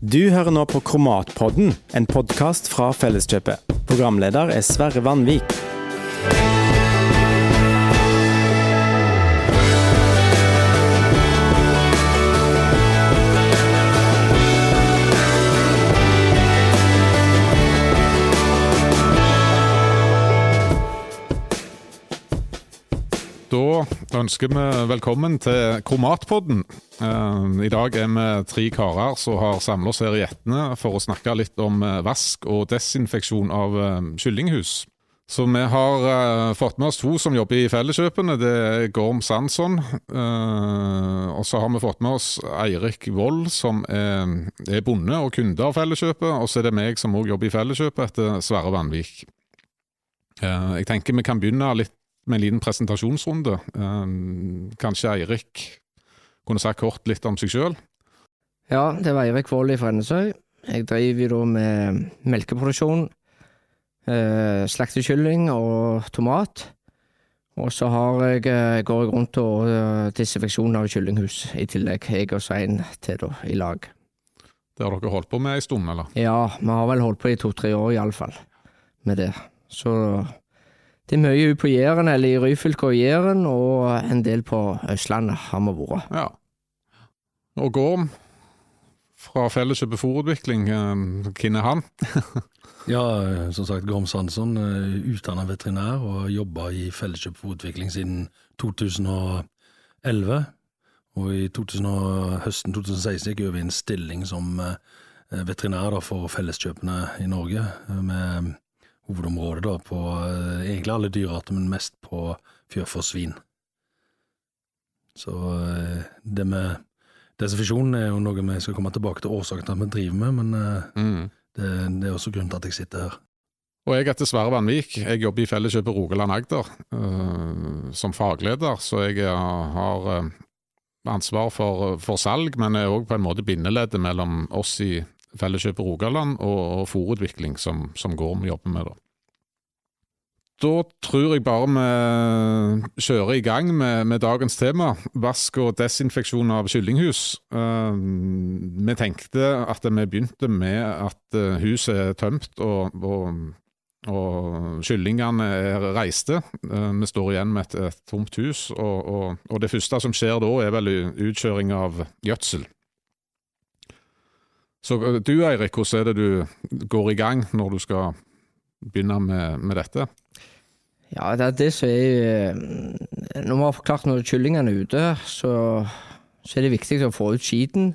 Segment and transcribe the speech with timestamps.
[0.00, 3.64] Du hører nå på Kromatpodden, en podkast fra Felleskjøpet.
[3.88, 5.65] Programleder er Sverre Vanvik.
[23.56, 26.58] Da ønsker vi velkommen til Kromatpodden.
[27.00, 30.96] Eh, I dag er vi tre karer som har samla oss her i Etne for
[30.96, 34.82] å snakke litt om eh, vask og desinfeksjon av eh, kyllinghus.
[35.26, 38.36] Så vi har fått med oss to som jobber i Felleskjøpene.
[38.38, 39.80] Det er Gorm Sansson.
[40.06, 42.28] Uh, og så har vi fått med oss
[42.62, 46.30] Eirik Wold, som er, bonde og kunde av Felleskjøpet.
[46.30, 49.26] Og så er det meg som òg jobber i Felleskjøpet, etter Sverre Vanvik.
[50.38, 53.58] Jeg tenker vi kan begynne litt med en liten presentasjonsrunde.
[54.78, 55.66] kanskje Eirik
[56.46, 57.76] kunne sagt kort litt om seg sjøl?
[58.70, 60.32] Ja, det var Eirik Vold i Frennesøy.
[60.66, 63.08] Jeg driver da med melkeproduksjon,
[64.10, 66.72] eh, slaktekylling og tomat.
[67.56, 72.04] Og så har jeg, eh, går jeg rundt og uh, desinfeksjon av kyllinghus i tillegg.
[72.12, 73.80] Jeg og Svein til da, i lag.
[74.76, 76.10] Det har dere holdt på med en stund, eller?
[76.14, 78.34] Ja, vi har vel holdt på i to-tre år iallfall
[79.08, 79.32] med det.
[79.72, 80.20] Så
[81.06, 85.36] det er mye på Jæren, eller i Ryfylke og Jæren, og en del på Østlandet
[85.48, 86.08] har vi vært.
[86.10, 86.26] Ja.
[87.62, 88.08] Og Gorm
[89.16, 91.82] fra Felleskjøpet Fòrutvikling, eh, hvem er han?
[92.94, 93.04] ja,
[93.52, 94.56] som sagt, Gorm Sansson,
[95.14, 100.44] utdannet veterinær og har jobba i Felleskjøpet Fòrutvikling siden 2011.
[101.16, 101.86] Og i 2000,
[102.44, 104.60] høsten 2016 gikk jeg over i en stilling som
[105.30, 108.56] veterinær for Felleskjøpene i Norge, med
[109.06, 112.32] hovedområdet da, på eh, egentlig alle dyrearter, men mest på
[112.72, 113.36] fjørfe og svin.
[115.16, 116.82] Så eh, det med
[117.40, 120.40] desinfeksjon er jo noe vi skal komme tilbake til årsaken til at vi driver med,
[120.40, 121.22] men eh, mm.
[121.58, 123.20] det, det, er også grunnen til at jeg sitter her.
[123.86, 124.96] Og jeg heter Sverre Vanvik.
[124.98, 130.32] Jeg jobber i Felleskjøpet Rogaland Agder uh, som fagleder, så jeg har uh,
[131.06, 134.96] ansvar for, for, salg, men er òg på en måte bindeleddet mellom oss i
[135.40, 138.90] Felleskjøpet Rogaland og, og fòrutvikling, som, som Gorm jobber med.
[138.90, 138.96] da.
[140.56, 146.50] Da tror jeg bare vi kjører i gang med, med, dagens tema, vask og desinfeksjon
[146.50, 147.42] av kyllinghus.
[147.52, 153.42] Uh, vi tenkte at vi begynte med at uh, huset er tømt og, og,
[154.08, 156.40] og kyllingene er reiste.
[156.64, 160.40] Uh, vi står igjen med et, et tomt hus, og, og, det første som skjer
[160.40, 162.64] da, er vel utkjøring av gjødsel.
[164.86, 168.16] Så eh, du Eirik, hvordan er det du går i gang når du skal
[168.84, 170.06] begynne med, med dette?
[171.14, 175.04] Ja, det er det som er eh, Når vi har forklart når kyllingene er ute,
[175.24, 175.86] så,
[176.42, 177.94] så, er det viktig å få ut skiten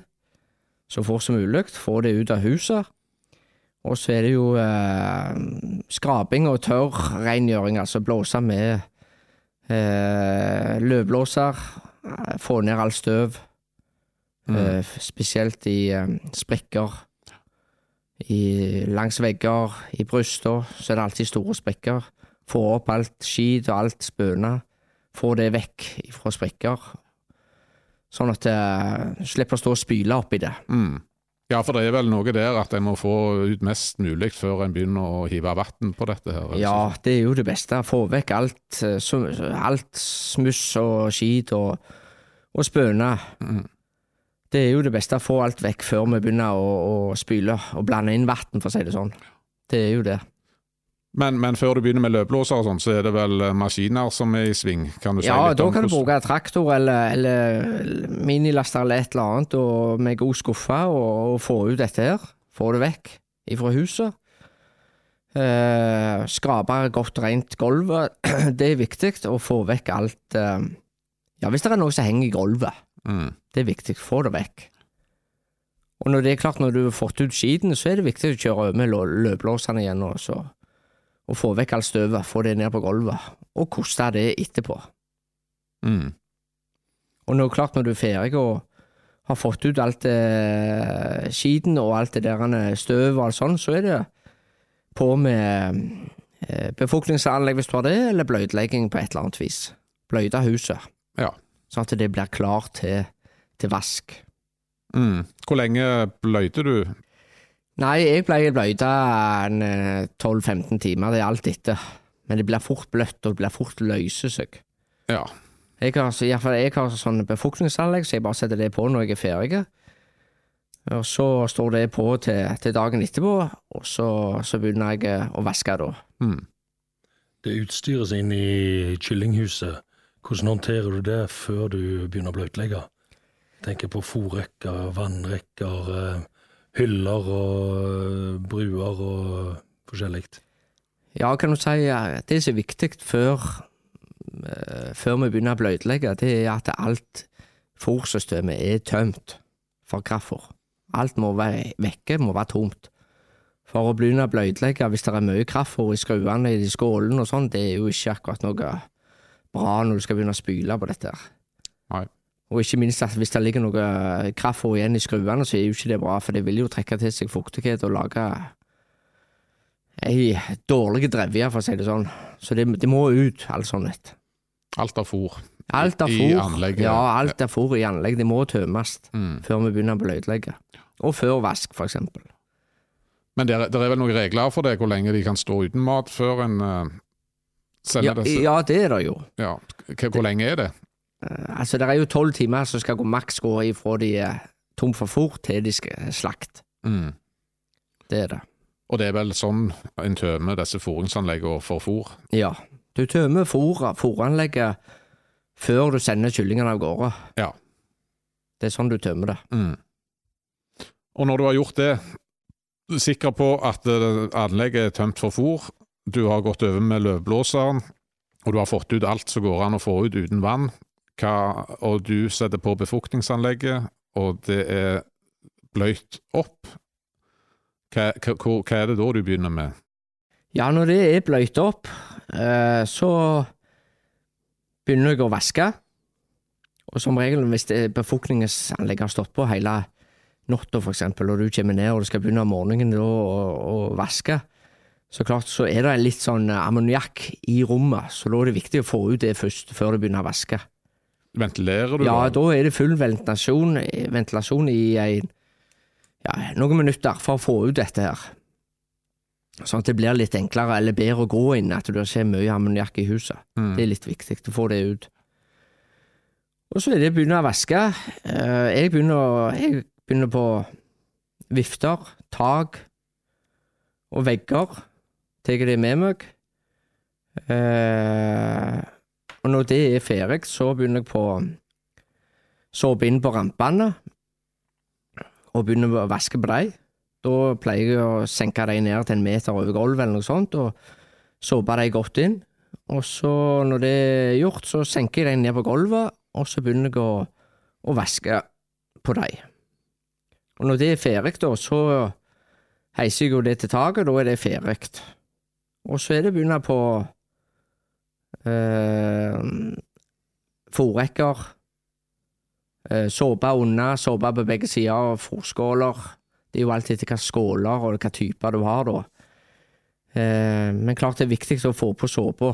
[0.92, 1.64] så fort som mulig.
[1.72, 2.88] Få det ut av huset.
[3.88, 5.32] Og så er det jo eh,
[5.90, 8.84] skraping og tørrrengjøring, altså blåse med
[9.72, 11.64] eh, løvblåser.
[12.42, 13.40] Få ned all støv.
[14.50, 14.56] Mm.
[14.58, 16.98] Uh, spesielt i um, sprekker.
[18.30, 22.10] I, langs vegger, i bryster, så er det alltid store sprekker.
[22.50, 24.56] Få opp alt skit og alt spøna.
[25.16, 26.90] Få det vekk fra sprekker.
[28.12, 30.52] Sånn at det slipper å stå og spyle oppi det.
[30.68, 31.00] Mm.
[31.52, 33.14] Ja, for det er vel noe der at en må få
[33.50, 36.54] ut mest mulig før en begynner å hive vann på dette her?
[36.60, 37.82] Ja, det er jo det beste.
[37.84, 41.92] Få vekk alt, alt smuss og skit og,
[42.56, 43.14] og spøna.
[43.44, 43.66] Mm.
[44.52, 46.66] Det er jo det beste å få alt vekk før vi begynner å,
[47.12, 49.12] å spyle og blande inn vann, for å si det sånn.
[49.72, 50.18] Det er jo det.
[51.12, 54.08] Men, men før du begynner med løvblåser og sånn, så er det vel eh, maskiner
[54.14, 54.86] som er i sving?
[55.04, 59.02] Kan du ja, si litt da om kan du bruke traktor eller, eller minilaster eller
[59.02, 62.24] et eller annet og med god skuffe og, og, få ut dette her.
[62.56, 63.12] Få det vekk
[63.52, 64.16] ifra huset.
[65.36, 68.16] Eh, skrape godt rent gulvet.
[68.58, 70.64] Det er viktig å få vekk alt eh,
[71.44, 72.84] Ja, hvis det er noe som henger i gulvet.
[73.08, 73.32] Mm.
[73.54, 73.96] Det er viktig.
[73.98, 74.68] Få det vekk.
[76.02, 78.32] Og når det er klart, når du har fått ut skiten, så er det viktig
[78.32, 80.40] å kjøre over med løvblåsene igjen og, så,
[81.30, 84.80] og få vekk alt støvet, få det ned på gulvet, og koste det etterpå.
[85.86, 86.10] Mm.
[87.30, 88.64] Og når, klart, når du er ferdig og
[89.30, 93.76] har fått ut alt eh, skiten og alt det der støvet og alt sånn, så
[93.78, 94.00] er det
[94.98, 95.78] på med
[96.48, 99.68] eh, befuktningsanlegg hvis du har det, eller bløtlegging på et eller annet vis.
[100.10, 100.90] Bløyte huset.
[101.20, 101.30] Ja
[101.72, 103.06] sånn at det blir klart til,
[103.60, 104.14] til vask.
[104.96, 105.24] Mm.
[105.46, 105.88] Hvor lenge
[106.24, 106.76] bløyte du?
[107.80, 108.92] Nei, jeg ble bløyta
[109.48, 109.64] 12-15
[110.76, 111.86] eh, timer, det er alt etter.
[112.28, 114.60] Men det blir fort bløtt, og det blir fort løse seg.
[115.10, 115.24] Ja.
[115.82, 119.18] Jeg har, jeg har sånn befuktningsanlegg, så jeg bare setter det på når jeg er
[119.18, 119.62] ferdig.
[120.92, 123.34] Og så står det på til, til dagen etterpå,
[123.74, 124.08] og så,
[124.46, 125.90] så begynner jeg å vaske da.
[126.22, 126.40] Mm.
[127.42, 129.82] Det utstyres inn i kyllinghuset.
[130.22, 132.84] Hvordan håndterer du det før du begynner å bløtlegge?
[133.66, 136.22] Tenker på fòrrekker, vannrekker, eh,
[136.78, 139.56] hyller og eh, bruer og
[139.90, 140.24] forskjellig.
[141.18, 143.42] Ja, kan du si at det som er viktig før,
[144.46, 147.26] eh, før vi begynner å bløtlegge, det er at alt
[147.82, 149.36] fòrsystemet er tømt
[149.84, 150.52] for kraftfôr.
[150.94, 152.88] Alt må være vekke, må være tomt.
[153.66, 157.28] For å begynne å bløtlegge hvis det er mye kraftfôr i skruene i skålene og
[157.28, 158.72] sånn, det er jo ikke akkurat noe
[159.54, 161.12] bra når du skal begynne å spyle på dette.
[161.92, 162.04] Nei.
[162.52, 165.72] Og ikke minst at hvis det ligger noe kraft igjen i skruene, så er jo
[165.76, 168.26] ikke det bra, for det vil jo trekke til seg fuktighet og lage
[170.02, 170.32] ei
[170.68, 172.04] dårlig drevje, for å si det sånn.
[172.42, 174.14] Så det, det må ut, alt sånt.
[174.80, 175.36] Alt av fôr.
[175.72, 176.84] Alt I fôr, anlegget.
[176.88, 179.40] ja, alt av fôr i anlegg, det må tømmes Mm.
[179.46, 180.54] før vi begynner å bløtlegge.
[181.04, 182.22] Og før vask, for eksempel.
[183.36, 185.62] Men det er, det er vel noen regler for det, hvor lenge de kan stå
[185.68, 186.90] uten mat før en uh,
[187.84, 188.42] sender Ja, disse?
[188.42, 189.16] ja, det er det jo.
[189.38, 189.56] Ja.
[189.88, 190.70] Hvor lenge er det?
[191.22, 194.38] Eh, Altså, det er jo tolv timer som skal gå maks gå ifra de er
[194.76, 196.62] tom for fôr til de skal slakt.
[196.84, 197.12] Mm.
[198.10, 198.40] Det er det.
[198.92, 202.10] Og det er vel sånn en tømmer disse fôringsanleggene for fôr?
[202.32, 202.52] Ja.
[202.96, 204.76] Du tømmer fôr- fôranlegget
[205.56, 207.12] før du sender kyllingene av gårde.
[207.38, 207.52] Ja.
[208.60, 209.38] Det er sånn du tømmer det.
[209.50, 209.76] Mm.
[211.14, 211.90] Og når du har gjort det,
[212.92, 215.70] er sikker på at eh, anlegget er tømt for fôr,
[216.04, 217.82] du har gått over med løvblåseren,
[218.42, 220.70] og du har fått ut alt som går an å få ut uten vann,
[221.20, 225.02] hva, og du setter på befuktningsanlegget, og det er
[225.72, 226.72] bløyt opp,
[227.92, 229.78] hva, hva, hva er det da du begynner med?
[230.56, 231.88] Ja, når det er bløyt opp,
[232.34, 233.10] eh, så
[234.84, 235.70] begynner jeg å vaske.
[236.92, 239.78] Og som regel, hvis befuktningsanlegget har stått på hele
[240.52, 243.38] natta, eksempel, og du kommer ned og du skal begynne om morgenen da å,
[243.70, 244.42] å vaske,
[245.12, 248.80] så klart så er det litt sånn ammoniakk i rommet, så da er det viktig
[248.80, 250.58] å få ut det først, før du begynner å vaske.
[251.38, 252.32] Ventilerer du Ja, da?
[252.36, 253.76] da er det full ventilasjon,
[254.12, 255.28] ventilasjon i en,
[256.24, 258.24] ja, noen minutter for å få ut dette her.
[259.62, 262.28] Sånn at det blir litt enklere eller bedre å gå inn, at du ikke har
[262.28, 263.36] mye ammoniakk i huset.
[263.60, 263.74] Mm.
[263.76, 265.08] Det er litt viktig å få det ut.
[266.72, 267.82] Og så er det å begynne å vaske.
[268.24, 270.44] Eh, Jeg begynner, jeg begynner på
[271.52, 272.00] vifter,
[272.32, 272.80] tak
[274.12, 274.72] og vegger.
[275.42, 276.24] Tar det med meg.
[277.50, 278.78] Eh,
[279.42, 281.22] og når det er ferdig, så begynner jeg på
[282.72, 283.90] såpe inn på rampene,
[285.52, 286.70] og begynner å vaske på dem.
[287.22, 290.54] Da pleier jeg å senke dem ned til en meter over gulvet eller noe sånt,
[290.54, 290.78] og
[291.42, 292.38] såpe dem godt inn.
[292.92, 293.32] Og så,
[293.66, 297.02] når det er gjort, så senker jeg dem ned på gulvet, og så begynner jeg
[297.02, 297.24] å,
[297.82, 298.40] å vaske
[299.02, 299.42] på dem.
[300.60, 301.80] Og når det er ferdig, da, så
[302.98, 304.92] heiser jeg jo det til taket, da er det ferdig.
[305.90, 306.78] Og så er det begynne på
[308.46, 309.38] eh,
[310.72, 311.46] fòrrekker,
[312.90, 316.04] eh, såpe unna, såpe på begge sider fòrskåler.
[316.52, 319.02] Det er jo alltid etter hvilke skåler og hvilke typer du har, da.
[320.12, 322.52] Eh, men klart det er viktig å få på såpa.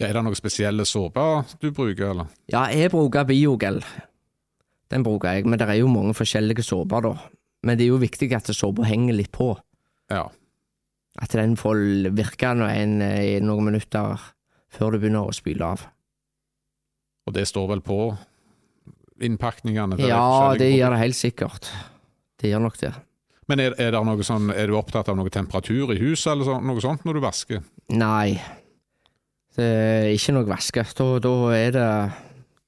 [0.00, 2.32] Ja, er det noen spesielle såper du bruker, eller?
[2.50, 3.80] Ja, jeg bruker biogel.
[4.92, 7.14] Den bruker jeg, men det er jo mange forskjellige såper, da.
[7.64, 9.54] Men det er jo viktig at såpa henger litt på.
[10.12, 10.26] Ja.
[11.22, 11.80] At den får
[12.16, 14.18] virke en, i noen minutter
[14.74, 15.84] før du begynner å spyle av.
[17.24, 17.98] Og det står vel på
[19.22, 19.98] innpakningene?
[20.02, 21.70] Ja, det gjør det helt sikkert.
[22.40, 22.92] Det gjør nok det.
[23.48, 26.82] Men er, er, sånn, er du opptatt av noe temperatur i huset, eller så, noe
[26.82, 27.64] sånt når du vasker?
[27.92, 28.36] Nei,
[29.54, 30.84] det er ikke noe vaske.
[30.96, 31.88] Da, da er det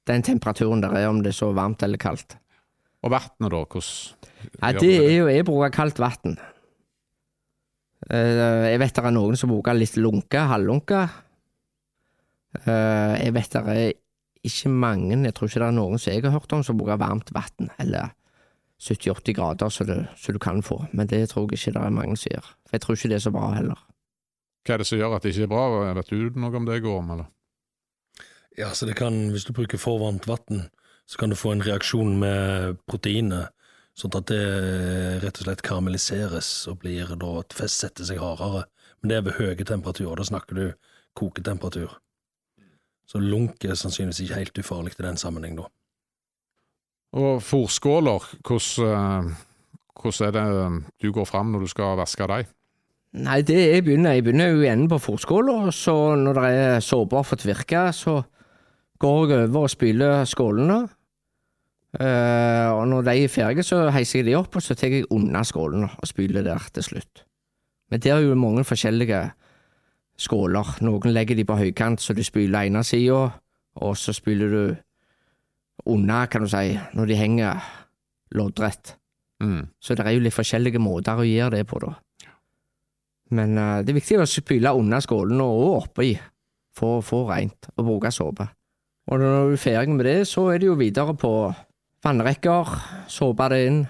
[0.06, 2.36] den temperaturen der er, om det er så varmt eller kaldt.
[3.04, 3.62] Og vannet, da?
[3.64, 6.36] Hvordan Ja, det er jo Jeg bruker kaldt vann.
[8.06, 11.00] Jeg vet det er noen som bruker litt lunke, halvlunke.
[12.64, 13.92] Eh, Jeg vet det er
[14.46, 17.00] ikke mange, jeg tror ikke det er noen som jeg har hørt om, som bruker
[17.02, 18.12] varmt vann, eller
[18.78, 20.84] 70-80 grader, så, du, så du kan få.
[20.92, 22.50] Men det tror jeg ikke det er mange som gjør.
[22.68, 23.80] For jeg tror ikke det er så bra heller.
[24.66, 25.64] Hva er det som gjør at det ikke er bra?
[25.98, 27.28] Vet du noe om det går om, eller?
[28.56, 30.68] Ja, så det kan, hvis du bruker for varmt vann,
[31.06, 33.50] så kan du få en reaksjon med proteinet,
[33.96, 34.42] sånn at det
[35.22, 37.32] rett og slett karamelliseres og blir da
[37.64, 38.66] setter seg hardere.
[39.00, 40.66] Men det er ved høye temperaturer, da snakker du
[41.16, 41.96] koketemperatur.
[43.06, 45.68] Så lunk er sannsynligvis ikke helt ufarlig i den sammenheng, da.
[47.16, 49.36] Og fòrskåler, hvordan, eh,
[49.96, 52.50] hvordan er det eh, du går fram når du skal vaske dem?
[53.16, 56.80] Nei, det jeg begynner, jeg begynner jo i enden på fòrskåla, så når det er
[56.84, 58.18] såper fått virke, så
[59.00, 60.82] går jeg over og spyler skålene.
[61.96, 65.08] Eh, og når de er ferdige, så heiser jeg de opp, og så tar jeg
[65.14, 67.24] unna skålen og spyler der til slutt.
[67.90, 69.22] Men der er jo mange forskjellige
[70.18, 70.76] skåler.
[70.84, 73.30] Noen legger de på høykant, så du spyler ene sida,
[73.76, 74.62] og så spyler du
[75.92, 77.66] unna, kan du si, når de henger
[78.36, 78.96] loddrett.
[79.40, 79.68] Mm.
[79.80, 81.94] Så det er jo litt forskjellige måter å gjøre det på, da.
[83.36, 86.14] Men uh, det er viktig å spyle unna skålene og oppi,
[86.76, 88.48] for å få rent, og bruke såpe.
[89.06, 91.32] Og når du er ferdig med det, så er det jo videre på
[92.06, 92.70] vannrekker,
[93.10, 93.82] såpe det inn,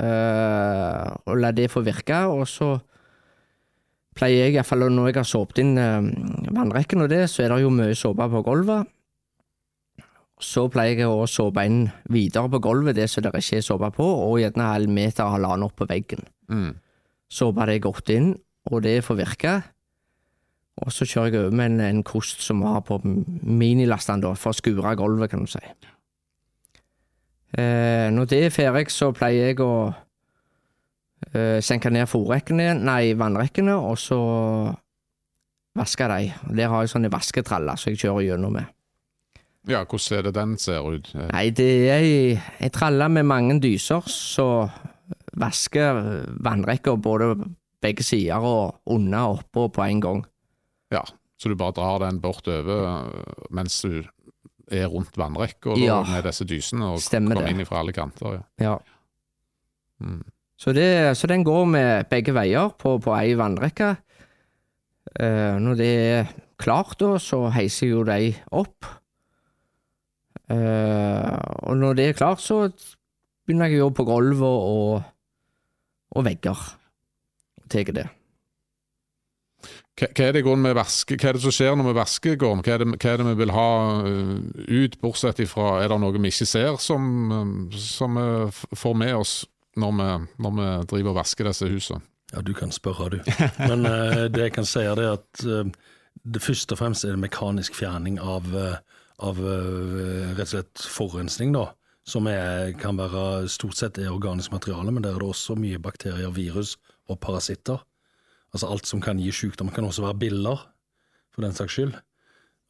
[0.00, 2.74] eh, og la det få virke, og så
[4.14, 6.10] pleier jeg iallfall når jeg har såpet inn eh,
[6.54, 8.90] vannrekken og det, så er det jo mye såpe på gulvet.
[10.42, 13.90] Så pleier jeg å såpe inn videre på gulvet, det som det ikke er såpe
[13.94, 16.26] på, og gjerne en meter og halvannen opp på veggen.
[16.50, 16.74] Mm.
[17.30, 18.34] Såpe det godt inn,
[18.70, 19.54] og det får virke.
[20.82, 24.50] Og så kjører jeg over med en, en kost som vi har på minilastene, for
[24.50, 25.62] å skure gulvet, kan du si.
[27.54, 29.74] Eh, når det er ferdig, så pleier jeg å
[31.30, 34.20] eh, senke ned fòrrekkene, nei, vannrekkene, og så
[35.78, 36.32] vaske de.
[36.58, 38.70] Der har jeg sånne vasketraller som jeg kjører gjennom med.
[39.70, 41.12] Ja, hvordan er det den ser ut?
[41.16, 42.16] Nei, det er ei,
[42.60, 44.72] ei tralle med mange dyser som
[45.40, 46.00] vasker
[46.44, 47.32] vannrekka både
[47.84, 50.24] begge sider og under og oppå på en gang.
[50.92, 51.02] Ja,
[51.40, 54.04] så du bare drar den bortover eh, mens du
[54.72, 56.02] er rundt vannrekka Ja.
[56.08, 57.58] med disse dysene og Stemmer kommer det.
[57.60, 58.38] inn fra alle kanter.
[58.38, 58.64] Ja.
[58.64, 58.78] Ja.
[60.00, 60.22] Mm.
[60.56, 63.96] Så, det, så den går med begge veier på, på ei vannrekke.
[65.20, 68.86] Eh, når det er klart, da, så heiser jo de opp.
[70.50, 72.68] Eh, og når det er klart, så
[73.46, 74.42] begynner jeg å jobbe på gulvet
[74.74, 75.02] og,
[76.16, 76.64] og vegger.
[77.72, 78.06] Tar det.
[79.94, 81.98] Hva, hva er det i grunnen med vaske, hva er det som skjer når vi
[82.00, 82.62] vasker, Gorm?
[82.66, 83.68] Hva hva er det vi vil ha
[84.08, 84.32] eh,
[84.82, 89.14] ut, bortsett ifra Er det noe vi ikke ser som, eh, som vi får med
[89.20, 89.36] oss
[89.78, 90.08] når vi,
[90.42, 92.02] når vi driver og vasker disse husene?
[92.34, 93.20] Ja, du kan spørre, du.
[93.70, 95.62] Men uh, det jeg kan si, er at uh,
[96.26, 98.78] det først og fremst er det mekanisk fjerning av, uh,
[99.22, 101.68] av rett og slett forurensning, da.
[102.06, 105.78] Som er, kan være stort sett er organisk materiale, men der er det også mye
[105.82, 106.74] bakterier, virus
[107.10, 107.82] og parasitter.
[108.54, 109.72] Altså alt som kan gi sykdom.
[109.74, 110.60] Kan også være biller,
[111.34, 111.96] for den saks skyld.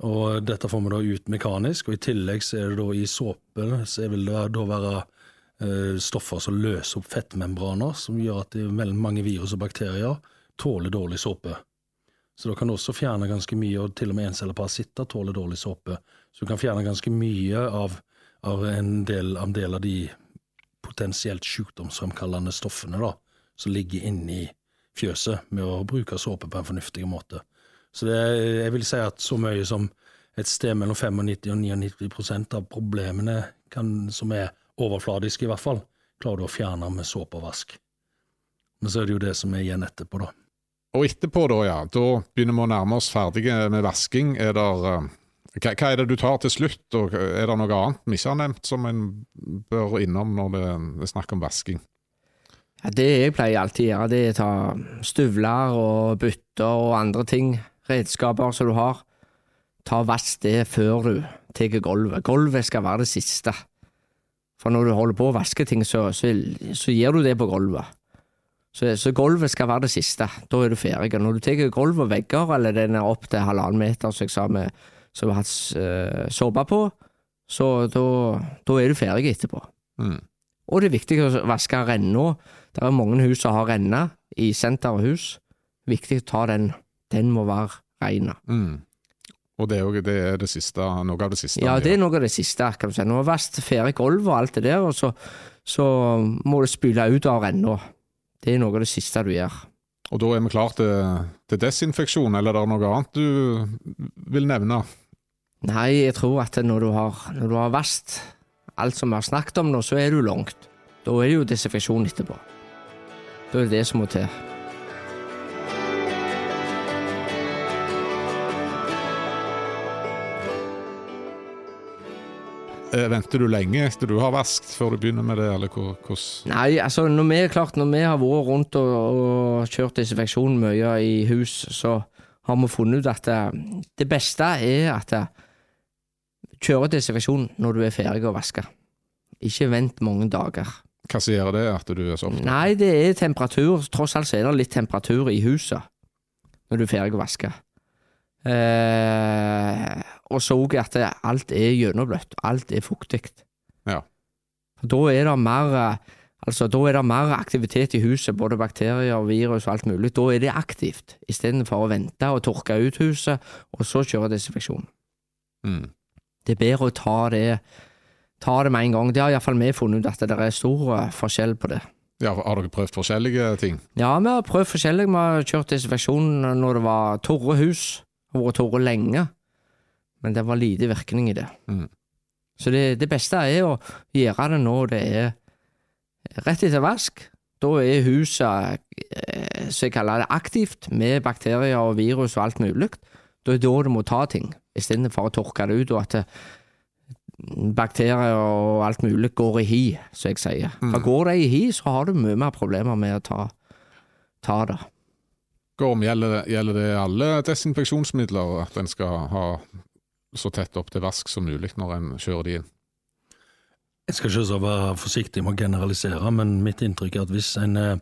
[0.05, 3.05] Og dette får vi da ut mekanisk, og i tillegg så er det da i
[3.07, 8.57] såpe så vil det da være eh, stoffer som løser opp fettmembraner, som gjør at
[8.91, 10.19] mange virus og bakterier
[10.59, 11.55] tåler dårlig såpe.
[12.35, 15.61] Så da kan du også fjerne ganske mye, og til og med encelleparasitter tåler dårlig
[15.61, 16.01] såpe.
[16.35, 18.01] Så du kan fjerne ganske mye av,
[18.43, 20.09] av en, del, en del av de
[20.83, 23.15] potensielt sykdomsfremkallende stoffene da,
[23.57, 24.49] som ligger inni
[24.99, 27.43] fjøset, med å bruke såpe på en fornuftig måte.
[27.95, 28.19] Så det,
[28.65, 29.89] jeg vil si at så mye som
[30.39, 34.51] et sted mellom 95 og 99 prosent av problemene kan, som er
[34.83, 35.83] overfladiske i hvert fall,
[36.23, 37.77] klarer du å fjerne med såpe og vask.
[38.83, 40.33] Men så er det jo det som er igjen etterpå, da.
[40.95, 41.79] Og etterpå, da, ja.
[41.91, 44.35] Da begynner vi å nærme oss ferdige med vasking.
[44.43, 45.09] Er der, eh,
[45.57, 48.31] hva, hva er det du tar til slutt, og er det noe annet vi ikke
[48.31, 49.03] har nevnt som en
[49.71, 51.83] bør innom når det er snakk om vasking?
[52.85, 54.51] Ja, det jeg pleier alltid å gjøre, det er å ta
[55.09, 57.55] støvler og bytter og andre ting,
[57.89, 59.01] redskaper som du har.
[59.89, 61.15] Ta Vask det før du
[61.57, 62.25] tar gulvet.
[62.25, 63.55] Gulvet skal være det siste.
[64.61, 66.31] For når du holder på å vaske ting, så, så,
[66.77, 67.89] så gjør du det på gulvet.
[68.75, 70.29] Så, så gulvet skal være det siste.
[70.51, 71.21] Da er du ferdig.
[71.21, 74.35] Når du tar gulv og vegger, eller den er opp til halvannen meter, som jeg
[74.35, 76.81] sa, vi har hatt uh, såpe på,
[77.49, 79.61] så da er du ferdig etterpå.
[80.03, 80.19] Mm.
[80.73, 82.33] Og det er viktig å vaske renna.
[82.75, 84.09] Det er mange hus som har renne
[84.41, 85.37] i senterhus.
[85.91, 86.73] Viktig å ta den.
[87.13, 88.33] Den må være ren.
[88.51, 88.83] Mm.
[89.63, 91.63] Og det er, jo, det er det siste, noe av det siste.
[91.63, 92.73] Ja, det er noe av det siste.
[92.79, 93.05] kan du si.
[93.07, 95.13] Du har vasket ferdig gulvet og alt det der, og så,
[95.63, 95.87] så
[96.43, 97.77] må du spyle ut av renna.
[98.43, 99.61] Det er noe av det siste du gjør.
[100.13, 100.91] Og da er vi klar til,
[101.49, 104.83] til desinfeksjon, eller er det noe annet du vil nevne?
[105.65, 108.19] Nei, jeg tror at når du har, når du har vasket
[108.75, 110.69] alt som vi har snakket om nå, så er du langt.
[111.07, 112.37] Da er det jo desinfeksjon etterpå.
[113.55, 114.25] Da er det det som må til.
[122.95, 126.51] Eh, Venter du lenge etter du har vasket før du begynner med det, eller hvordan?
[126.51, 128.91] Nei, altså når vi, klart, når vi har vært rundt og,
[129.23, 132.01] og kjørt desinfeksjon mye i hus, så
[132.51, 133.55] har vi funnet ut at eh,
[134.03, 135.31] det beste er at eh,
[136.59, 138.67] kjøre desinfeksjon når du er ferdig å vaske.
[139.47, 140.75] Ikke vent mange dager.
[141.11, 142.47] Hva som gjør det at du er så ofte?
[142.47, 143.85] Nei, det er temperatur.
[143.93, 145.85] Tross alt så er det litt temperatur i huset
[146.73, 147.53] når du er ferdig å vaske.
[148.45, 150.01] Eh,
[150.33, 152.37] og så òg at alt er gjennombløtt.
[152.45, 153.23] Alt er fuktig.
[153.89, 154.01] Ja.
[154.85, 155.99] Da er det mer
[156.45, 160.11] Altså, da er det mer aktivitet i huset, både bakterier, virus og alt mulig.
[160.17, 163.41] Da er det aktivt, istedenfor å vente og tørke ut huset,
[163.73, 164.85] og så kjøre desinfeksjon.
[165.65, 165.87] Mm.
[166.45, 167.47] Det er bedre å ta det,
[168.43, 169.13] ta det med en gang.
[169.15, 171.81] Det har iallfall vi funnet ut, at det er stor eh, forskjell på det.
[172.23, 173.81] Ja, har dere prøvd forskjellige ting?
[173.99, 175.09] Ja, vi har prøvd forskjellig.
[175.11, 179.27] Vi har kjørt desinfeksjon når det var tørre hus, har vært tørre lenge,
[180.23, 181.47] men det var lite virkning i det.
[181.69, 181.89] Mm.
[182.59, 183.79] Så det, det beste er å
[184.15, 185.33] gjøre det når det er
[186.47, 187.27] rett etter vask.
[187.63, 188.81] Da er huset,
[189.65, 192.91] så som jeg kaller det, aktivt, med bakterier og virus og alt mulig.
[193.45, 196.19] Da er det da du må ta ting, istedenfor å tørke det ut, og at
[196.21, 196.45] eh,
[197.75, 199.83] bakterier og alt mulig går i hi,
[200.15, 200.75] som jeg sier.
[200.81, 203.49] For går det i hi, så har du mye mer problemer med å ta,
[204.47, 204.79] ta det.
[205.81, 209.47] Gorm, gjelder, det- gjelder det alle desinfeksjonsmidler at en skal ha
[210.35, 212.65] så tett opp til vask som mulig når en kjører de inn?
[214.07, 217.57] Jeg skal ikke så være forsiktig med å generalisere, men mitt inntrykk er at hvis
[217.63, 217.97] en, eh,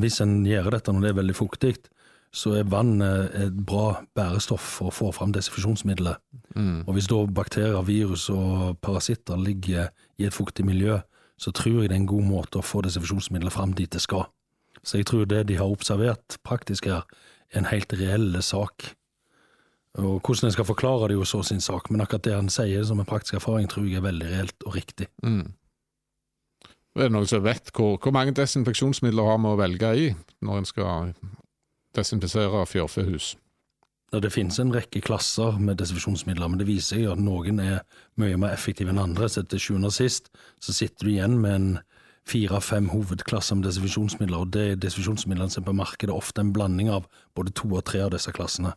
[0.00, 1.76] hvis en gjør dette når det er veldig fuktig,
[2.34, 6.18] så er vann eh, et bra bærestoff for å få fram desinfeksjonsmiddelet.
[6.56, 6.82] Mm.
[6.82, 10.98] Og hvis da bakterier, virus og parasitter ligger i et fuktig miljø,
[11.38, 14.26] så tror jeg det er en god måte å få desinfeksjonsmiddelet fram dit det skal.
[14.82, 17.06] Så jeg tror det de har observert praktisk her,
[17.52, 18.90] er en helt reell sak.
[19.94, 22.82] Og hvordan en skal forklare det, jo så sin sak, men akkurat det han sier
[22.82, 25.06] som en praktisk erfaring, tror jeg er veldig reelt og riktig.
[25.22, 25.54] Mm.
[26.94, 30.10] Er det noen som vet hvor, hvor mange desinfeksjonsmidler har vi å velge i
[30.46, 31.14] når en skal
[31.96, 33.34] desinfisere fjørfehus?
[34.12, 37.80] Ja, Det finnes en rekke klasser med desinfeksjonsmidler, men det viser seg at noen er
[38.20, 39.26] mye mer effektive enn andre.
[39.28, 40.30] Så til sjuende og sist
[40.62, 41.68] så sitter du igjen med en
[42.28, 46.92] fire-fem hovedklasser med desinfeksjonsmidler, og det er desinfeksjonsmidlene som er på markedet ofte en blanding
[46.94, 48.76] av både to og tre av disse klassene.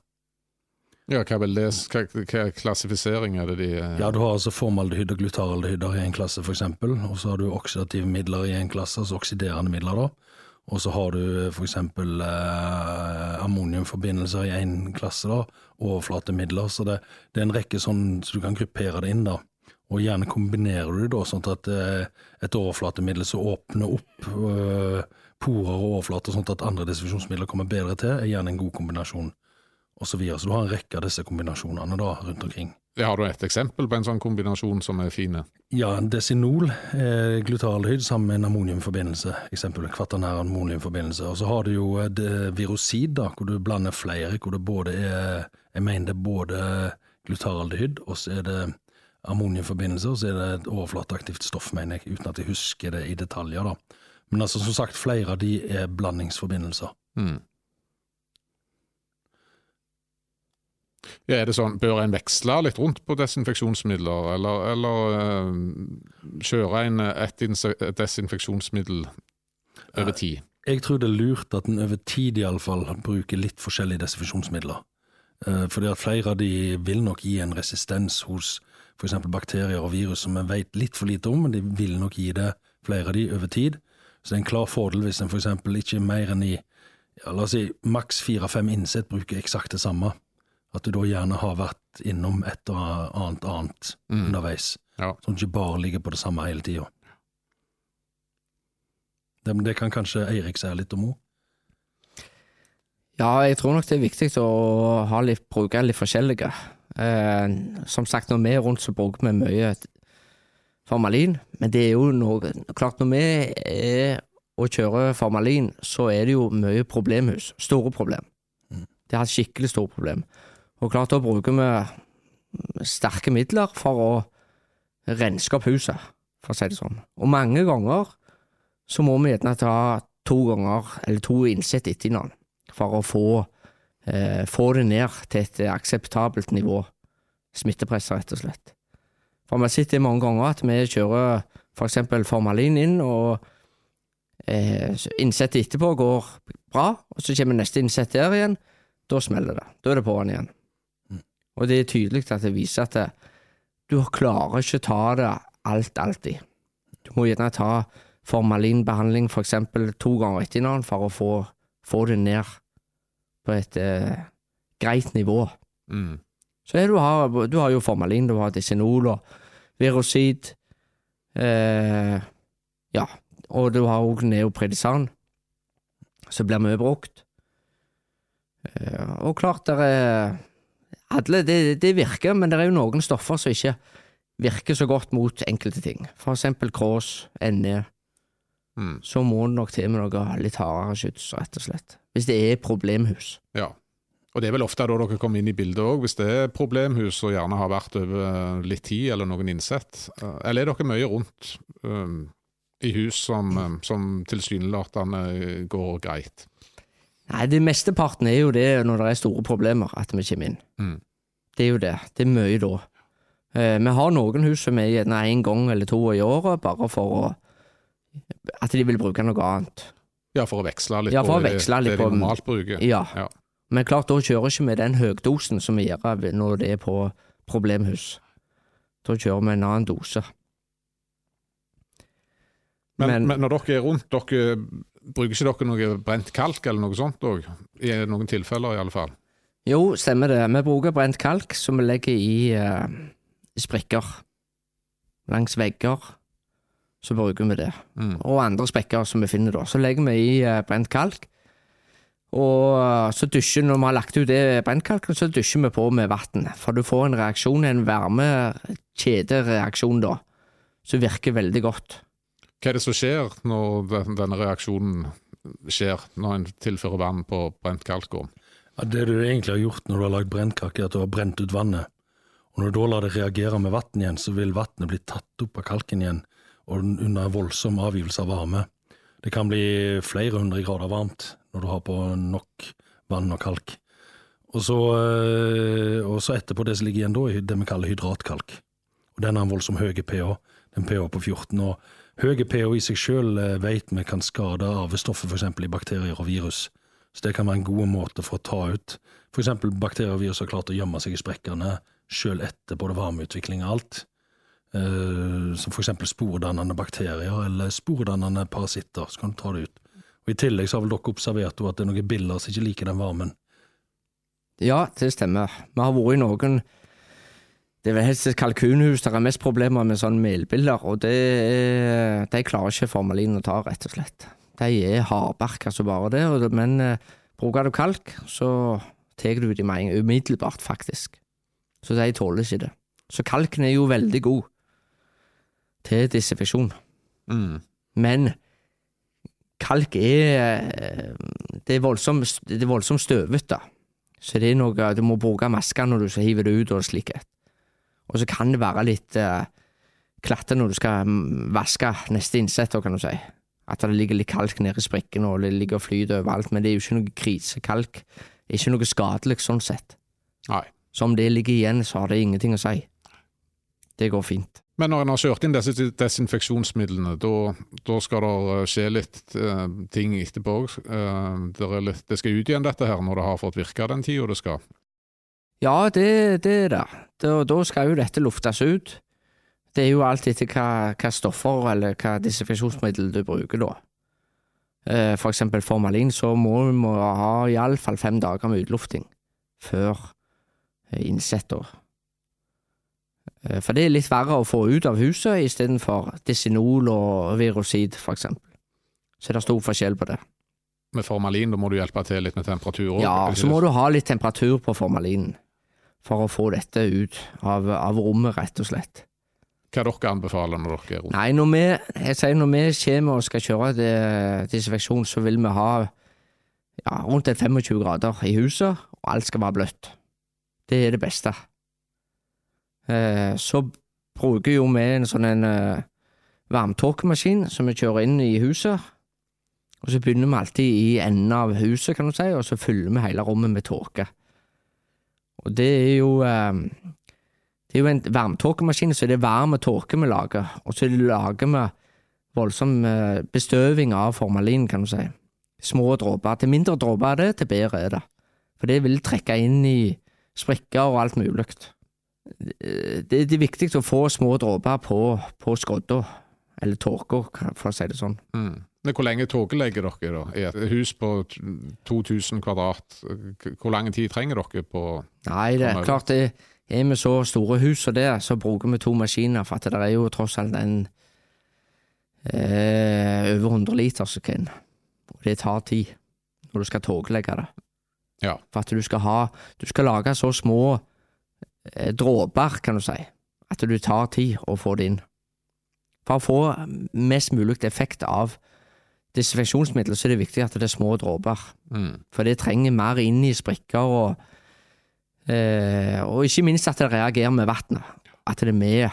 [1.07, 5.13] Ja, hva, det, hva, hva klassifisering er det de eh, Ja, Du har altså formaldehyd
[5.13, 8.99] og glutaraldehyder i en klasse, f.eks., og så har du oksidative midler i en klasse,
[8.99, 10.26] altså oksiderende midler, da.
[10.67, 11.77] Og så har du f.eks.
[11.79, 15.45] Eh, ammoniumforbindelser i en klasse, da,
[15.79, 16.67] overflatemidler.
[16.71, 16.97] Så det,
[17.31, 19.37] det er en rekke sånn så du kan gruppere det inn, da.
[19.87, 22.09] Og gjerne kombinerer du det da, sånn at eh,
[22.43, 24.99] et overflatemiddel som åpner opp eh,
[25.39, 29.31] porer og overflater, sånn at andre desinfeksjonsmidler kommer bedre til, er gjerne en god kombinasjon,
[30.01, 30.41] og så videre.
[30.41, 32.73] Så du har en rekke av disse kombinasjonene da, rundt omkring.
[32.97, 35.43] Ja, Har du et eksempel på en sånn kombinasjon som er fine?
[35.75, 41.27] Ja, desinol eh, glutaraldehyd sammen med en ammoniumforbindelse, eksempel kvaternær ammoniumforbindelse.
[41.29, 44.63] Og så har du jo eh, det virusid, da, hvor du blander flere, hvor det
[44.65, 46.59] både er Jeg mener det er både
[47.29, 48.61] glutaraldehyd, og så er det
[49.29, 53.03] ammoniumforbindelse, og så er det et overflateaktivt stoff, mener jeg, uten at jeg husker det
[53.11, 53.75] i detaljer, da.
[54.31, 56.95] Men altså, som sagt, flere av de er blandingsforbindelser.
[57.19, 57.37] Mm.
[61.27, 65.55] Ja, er det sånn, Bør en veksle litt rundt på desinfeksjonsmidler, eller, eller uh,
[66.39, 67.43] kjøre en, et
[67.99, 69.01] desinfeksjonsmiddel
[69.99, 70.45] over tid?
[70.67, 74.79] Jeg tror det er lurt at en over tid iallfall bruker litt forskjellige desinfeksjonsmidler.
[75.47, 78.57] Uh, Fordi at flere av de vil nok gi en resistens hos
[78.97, 79.17] f.eks.
[79.27, 82.31] bakterier og virus som vi vet litt for lite om, men de vil nok gi
[82.35, 82.53] det
[82.87, 83.77] flere av de over tid.
[84.23, 85.49] Så det er en klar fordel hvis en f.eks.
[85.83, 90.13] ikke mer enn i ja, la oss si maks fire-fem innsett bruker eksakt det samme.
[90.77, 92.77] At du da gjerne har vært innom et og
[93.17, 94.27] annet annet Mm.
[94.29, 94.75] underveis.
[94.99, 95.11] Ja.
[95.25, 96.85] Sånn at du ikke bare ligger på det samme hele tida.
[99.45, 101.15] Det, det kan kanskje Eirik si litt om òg?
[103.17, 104.49] Ja, jeg tror nok det er viktig å
[105.09, 106.51] ha litt, bruke litt forskjellige.
[106.97, 107.47] Eh,
[107.89, 109.71] som sagt, når vi er rundt, så bruker vi mye
[110.87, 111.39] formalin.
[111.59, 113.23] Men det er jo noe Klart, når vi
[113.65, 114.19] er
[114.57, 117.51] og kjører formalin, så er det jo mye problemhus.
[117.61, 118.25] Store problem.
[119.07, 120.23] Det har et skikkelig store problem.
[120.81, 121.69] Og klart, da bruker vi
[122.85, 124.11] sterke midler for å
[125.17, 125.97] renske opp huset,
[126.43, 126.99] for å si det sånn.
[127.17, 128.11] Og mange ganger
[128.87, 129.73] så må vi gjerne ta
[130.27, 132.35] to ganger, eller to innsett etter hverandre
[132.75, 133.45] for å få,
[134.05, 136.85] eh, få det ned til et akseptabelt nivå.
[137.55, 138.73] Smittepresset, rett og slett.
[139.47, 141.43] For vi har sett det mange ganger at vi kjører
[141.75, 143.39] for eksempel formalin inn, og
[144.47, 146.25] eh, innsettet etterpå går
[146.71, 148.57] bra, og så kommer neste innsett der igjen.
[149.07, 149.67] Da smeller det.
[149.81, 150.49] Da er det på'n igjen.
[151.57, 153.07] Og det er tydelig at det viser at det,
[153.89, 155.31] du klarer ikke ta det
[155.67, 156.43] alt alltid.
[157.07, 157.71] Du må gjerne ta
[158.27, 161.31] formalinbehandling for eksempel to ganger etter hverandre for å få,
[161.87, 162.55] få det ned
[163.47, 164.15] på et eh,
[164.83, 165.45] greit nivå.
[165.91, 166.17] Mm.
[166.67, 169.37] Så du, har, du har jo formalin, du har desinol og
[169.79, 170.51] virusid.
[171.39, 172.17] Eh,
[172.97, 173.05] ja,
[173.47, 175.07] og du har òg neopredisan,
[176.27, 177.23] som blir mye brukt.
[178.67, 180.35] Eh, og klart, det er
[181.13, 183.75] alle, det, det virker, men det er jo noen stoffer som ikke
[184.43, 186.05] virker så godt mot enkelte ting.
[186.19, 187.81] For eksempel krås, NE.
[188.77, 188.99] Mm.
[189.01, 191.97] Så må det nok til med noe litt hardere skyts, rett og slett.
[192.13, 193.37] Hvis det er problemhus.
[193.57, 193.71] Ja.
[194.35, 196.51] Og det er vel ofte da dere kommer inn i bildet òg, hvis det er
[196.53, 200.03] problemhus og gjerne har vært over litt tid eller noen innsett.
[200.21, 202.27] Eh, Eller er dere mye rundt um,
[202.85, 205.23] i hus som, um, som tilsynelatende
[205.71, 206.45] går greit?
[207.29, 210.57] Nei, det mesteparten er jo det når det er store problemer, at vi kommer inn.
[210.79, 211.01] Mm.
[211.57, 211.95] Det er jo det.
[212.15, 212.69] Det er mye da.
[213.57, 216.87] Eh, vi har noen hus som er gjerne én gang eller to i året, bare
[216.89, 217.35] for å
[218.61, 219.83] At de vil bruke noe annet.
[220.33, 222.43] Ja, for å veksle litt Ja, for å det, veksle litt det de på- normalt
[222.45, 222.79] bruker.
[222.81, 223.03] Ja.
[223.15, 223.27] Ja.
[223.69, 227.11] Men klart, da kjører ikke vi den høgdosen som vi gjør når det er på
[227.45, 228.19] problemhus.
[229.05, 230.23] Da kjører vi en annen dose.
[232.97, 234.57] Men, Men- men når dere er rundt, dere
[235.15, 237.45] bruker ikke dere noe brent kalk eller noe sånt òg?
[237.83, 239.11] I noen tilfeller, i alle fall.
[239.67, 240.41] Jo, stemmer det.
[240.53, 242.87] Vi bruker brent kalk som vi legger i, eh,
[243.55, 244.03] i sprekker.
[245.27, 245.99] Langs vegger.
[247.03, 247.73] Så bruker vi det.
[247.99, 248.21] Mm.
[248.23, 249.65] Og andre sprekker som vi finner da.
[249.65, 251.27] Så legger vi i eh, brent kalk.
[252.35, 255.89] Og eh, så dusjer når vi har lagt ut det brentkalken, så dusjer vi på
[255.91, 256.47] med vann.
[256.55, 260.17] For du får en reaksjon, en varmekjedereaksjon da,
[260.87, 262.06] som virker veldig godt.
[262.57, 265.05] Hva er det som skjer når denne reaksjonen
[265.71, 268.31] skjer, når en tilfører vann på brent kalkorn?
[268.77, 271.11] Ja, det du egentlig har gjort når du har lagd brennkake, er at du har
[271.11, 271.89] brent ut vannet.
[272.53, 275.45] Og når du da lar det reagere med vann igjen, så vil vannet bli tatt
[275.45, 276.23] opp av kalken igjen,
[276.67, 278.65] og den- under voldsom avgivelse av varme.
[279.21, 282.73] Det kan bli flere hundre grader varmt når du har på nok
[283.09, 283.77] vann og kalk.
[284.53, 287.89] Og så, eh, og så etterpå det som ligger igjen da, er det vi kaller
[287.89, 288.61] hydratkalk.
[289.17, 290.37] Og den har en voldsom høy pH,
[290.77, 291.59] en pH på 14.
[291.59, 291.79] Og
[292.21, 295.45] høy pH i seg sjøl vet vi kan skade arvestoffet f.eks.
[295.63, 296.67] i bakterier og virus.
[297.13, 298.97] Så det kan være en god måte for å ta ut
[299.35, 299.49] f.eks.
[299.77, 301.77] bakterier og virus har klart å gjemme seg i sprekkene
[302.07, 304.05] sjøl etter både varmeutvikling og alt.
[304.75, 305.91] Eh, som f.eks.
[306.09, 309.07] spordannende bakterier eller spordannende parasitter.
[309.09, 309.83] Så kan du ta det ut.
[310.27, 312.65] Og I tillegg så har vel dere observert at det er noen biller som ikke
[312.65, 313.35] liker den varmen.
[314.59, 315.53] Ja, det stemmer.
[315.75, 316.59] Vi har vært i noen
[317.87, 322.25] Det er vel helst kalkunhus der er mest problemer med sånne melbiller, og det er,
[322.27, 324.25] de klarer ikke formalin å ta, rett og slett.
[324.59, 326.97] De er hardbarka som bare det, og det- men eh,
[327.39, 328.81] bruker du kalk, så
[329.15, 331.15] tar du dem med umiddelbart, faktisk.
[331.81, 332.71] Så de tåler ikke det.
[333.09, 334.43] Så kalken er jo veldig god
[335.85, 336.73] til desinfeksjon.
[337.31, 337.61] Mm.
[337.95, 338.33] Men
[339.61, 341.13] kalk er eh,
[341.63, 343.61] Det er voldsomt, det er voldsomt støvete.
[344.19, 346.83] Så det er noe Du må bruke maske når du hiver hive det ut og
[346.83, 347.11] slik.
[348.07, 349.43] Og så kan det være litt uh,
[350.23, 353.13] klatte når du skal mm, vaske neste innsett, kan du si.
[353.67, 356.53] At det ligger litt kalk nede i sprekkene, og det ligger og flyter overalt.
[356.55, 358.03] Men det er jo ikke noe krisekalk.
[358.47, 359.97] Ikke noe skadelig sånn sett.
[360.47, 360.63] Nei.
[360.95, 362.79] Så om det ligger igjen, så har det ingenting å si.
[363.97, 364.63] Det går fint.
[364.77, 369.63] Men når en har kjørt inn disse desinfeksjonsmidlene, da skal det eh, skje litt eh,
[369.93, 370.75] ting etterpå òg.
[371.57, 374.37] det, det skal ut igjen, dette her, når det har fått virke den tida det
[374.37, 374.61] skal.
[375.63, 376.83] Ja, det, det er det.
[377.23, 378.97] Da, da skal jo dette luftes ut.
[379.73, 383.71] Det er jo alt etter hva, hva stoffer eller hva desinfeksjonsmiddel du bruker, da.
[384.87, 389.05] Eh, For eksempel formalin, så må du må ha iallfall fem dager med utlufting
[389.61, 389.97] før
[390.93, 391.61] eh, innsett, da.
[393.49, 397.97] Eh, For det er litt verre å få ut av huset istedenfor Disinol og Virosid,
[397.97, 398.43] for eksempel.
[399.17, 400.19] Så det er stor forskjell på det.
[400.95, 403.01] Med formalin da må du hjelpe til litt med temperatur òg.
[403.03, 405.33] Ja, så må du ha litt temperatur på formalinen
[406.07, 409.03] for å få dette ut av, av rommet, rett og slett.
[409.75, 411.13] Hva dere anbefaler når dere er rundt?
[411.13, 411.63] Nei, når vi,
[412.07, 417.01] jeg sier når vi kommer og skal kjøre det- desinfeksjon, så vil vi ha ja,
[417.03, 419.91] rundt et 25 grader i huset, og alt skal være bløtt.
[420.69, 421.33] Det er det beste.
[422.87, 423.63] Eh, så
[424.17, 425.81] bruker jo vi en sånn en uh,
[426.53, 428.79] varmtåkemaskin som vi kjører inn i huset.
[429.83, 432.89] Og så begynner vi alltid i enden av huset, kan du si, og så fyller
[432.95, 434.07] vi hele rommet med tåke.
[435.45, 436.61] Og det er jo eh,
[437.67, 440.61] Det er jo en varmtåkemaskin, så det er varm tåke vi lager.
[440.65, 441.63] Og så lager vi
[442.37, 445.03] voldsom eh, bestøving av formalin, kan du si.
[445.61, 446.35] Små dråper.
[446.35, 448.03] Til mindre dråper er det, til bedre er det.
[448.57, 449.97] For det vil trekke inn i
[450.37, 451.45] sprekker og alt mulig.
[452.37, 455.01] Det, det er viktig å få små dråper på,
[455.41, 456.01] på skodda,
[456.61, 457.23] eller tåka,
[457.57, 458.17] for å si det sånn.
[458.35, 458.55] Mm.
[458.95, 460.23] Hvor lenge tåkelegger dere da?
[460.35, 461.25] I et hus på
[461.85, 463.01] 2000 kvadrat,
[463.61, 464.83] hvor lang tid trenger dere på
[465.27, 466.31] Nei, det er klart det
[466.69, 469.93] er med så store hus som det, så bruker vi to maskiner, for det er
[469.95, 470.87] jo tross alt en
[472.33, 474.47] eh, over 100 liter sekund.
[475.13, 475.85] Og det tar tid
[476.51, 477.45] når du skal tåkelegge det.
[478.23, 478.35] Ja.
[478.51, 479.27] For at du skal ha
[479.61, 480.79] Du skal lage så små
[481.75, 482.97] eh, dråper, kan du si,
[483.51, 484.99] At du tar tid å få det inn.
[486.07, 486.39] For å få
[486.93, 488.37] mest mulig effekt av
[489.17, 491.41] desinfeksjonsmiddel, så er det viktig at det er små dråper.
[491.73, 491.93] Mm.
[492.13, 494.15] For det trenger mer inn i sprikker, og,
[495.29, 497.95] eh, og ikke minst at det reagerer med vannet.
[498.27, 498.89] At det er med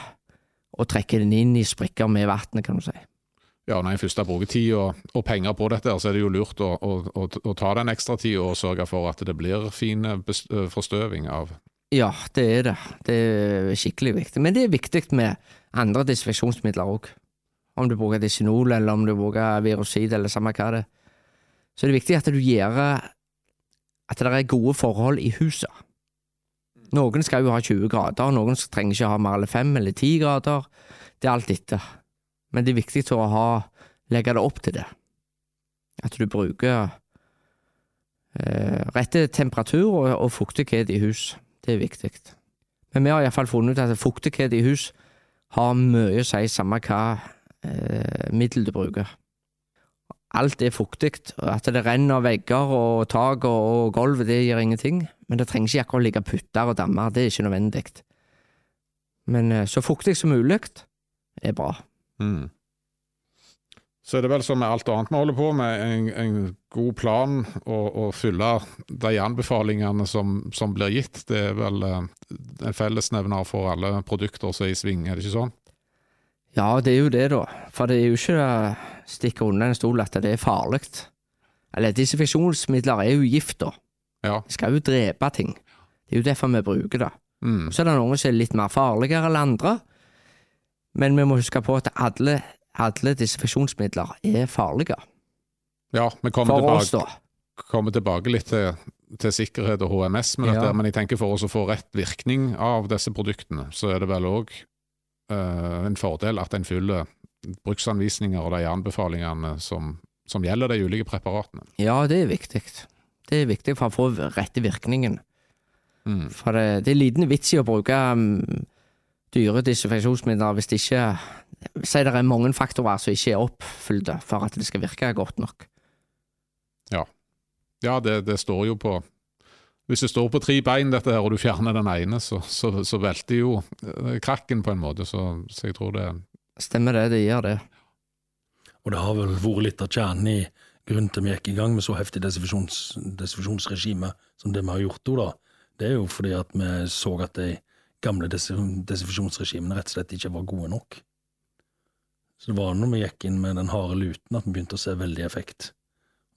[0.74, 2.96] å trekke den inn i sprikker med vannet, kan du si.
[3.64, 6.24] Ja, når en først har brukt tid og, og, penger på dette, så er det
[6.24, 9.32] jo lurt å, å, å, å ta den ekstra tida og sørge for at det
[9.38, 11.54] blir fin forstøving av
[11.94, 12.76] Ja, det er det.
[13.06, 14.42] Det er skikkelig viktig.
[14.42, 15.40] Men det er viktig med
[15.72, 17.08] andre desinfeksjonsmidler òg.
[17.76, 20.90] Om du bruker Disinol, eller om du bruker virusid, eller samme hva det er.
[21.74, 22.78] Så det er viktig at du gjør
[24.04, 25.70] at det er gode forhold i huset.
[26.94, 30.18] Noen skal jo ha 20 grader, noen trenger ikke ha mer eller 5 eller 10
[30.22, 30.66] grader.
[31.18, 31.86] Det er alt etter.
[32.54, 33.46] Men det er viktig å ha,
[34.14, 34.84] legge det opp til det.
[36.04, 36.92] At du bruker
[38.38, 41.32] eh, rette temperatur og, og, fuktighet i hus.
[41.64, 42.12] Det er viktig.
[42.94, 44.92] Men vi har iallfall funnet ut at fuktighet i hus
[45.56, 47.00] har mye å si, samme hva
[47.64, 49.10] eh, middel du bruker.
[50.34, 51.12] Alt er fuktig.
[51.38, 55.04] At det renner vegger og tak og, og gulv, det gjør ingenting.
[55.28, 57.86] Men det trenger ikke akkurat ligge putter og dammer, det er ikke nødvendig.
[59.26, 60.60] Men eh, så fuktig som mulig
[61.42, 61.72] er bra.
[62.20, 62.50] Mm.
[64.04, 66.34] Så er det vel som med alt annet vi holder på med, en, en
[66.74, 68.50] god plan å følge
[68.90, 71.22] de anbefalingene som, som, blir gitt.
[71.30, 72.02] Det er vel eh,
[72.68, 75.54] en fellesnevner for alle produkter som er i sving, er det ikke sånn?
[76.54, 77.42] Ja, det er jo det, da.
[77.74, 78.50] For det er jo ikke å
[79.10, 80.84] stikke under en stol at det er farlig.
[81.74, 83.72] Eller desinfeksjonsmidler er jo gift, da.
[84.24, 84.38] Ja.
[84.46, 85.54] Det skal jo drepe ting.
[86.06, 87.10] Det er jo derfor vi bruker det.
[87.44, 87.72] Mm.
[87.72, 89.78] Så er det noen som er litt mer farligere enn andre.
[90.94, 92.38] Men vi må huske på at alle,
[92.78, 94.96] alle desinfeksjonsmidler er farlige.
[95.94, 98.78] Ja, vi kommer, for tilbake, oss, kommer tilbake litt til,
[99.18, 100.72] til, sikkerhet og HMS dette, Ja.
[100.72, 104.08] men jeg tenker for oss å få rett virkning av disse produktene, så er det
[104.10, 104.50] vel òg
[105.32, 107.06] en fordel at en følger
[107.64, 109.94] bruksanvisninger og de anbefalingene som,
[110.28, 111.64] som gjelder de ulike preparatene.
[111.80, 112.62] Ja, det er viktig.
[113.28, 115.18] Det er viktig for å få rette virkningen.
[116.04, 116.28] Mm.
[116.32, 118.42] For det, det er liten vits i å bruke um,
[119.34, 121.06] dyre desinfeksjonsmidler hvis det ikke
[121.80, 125.38] Si det er mange faktorer som ikke er oppfylt for at det skal virke godt
[125.40, 125.64] nok.
[127.84, 128.98] Ja, det, det står jo på
[129.90, 132.70] Hvis det står på tre bein, dette her, og du fjerner den ene, så, så,
[132.88, 136.08] så velter jo eh, krakken på en måte, så, så jeg tror det
[136.62, 137.56] Stemmer det, det gjør det.
[138.86, 140.36] Og det har vel vært litt av kjernen i
[140.86, 142.76] grunnen til vi gikk i gang med så heftig desinfeksjons,
[143.18, 145.26] desinfeksjonsregime som det vi har gjort nå, da.
[145.74, 147.48] Det er jo fordi at vi så at de
[148.06, 151.00] gamle desin- desinfeksjonsregimene rett og slett ikke var gode nok.
[152.38, 154.84] Så det var når vi gikk inn med den harde luten at vi begynte å
[154.84, 155.72] se veldig effekt.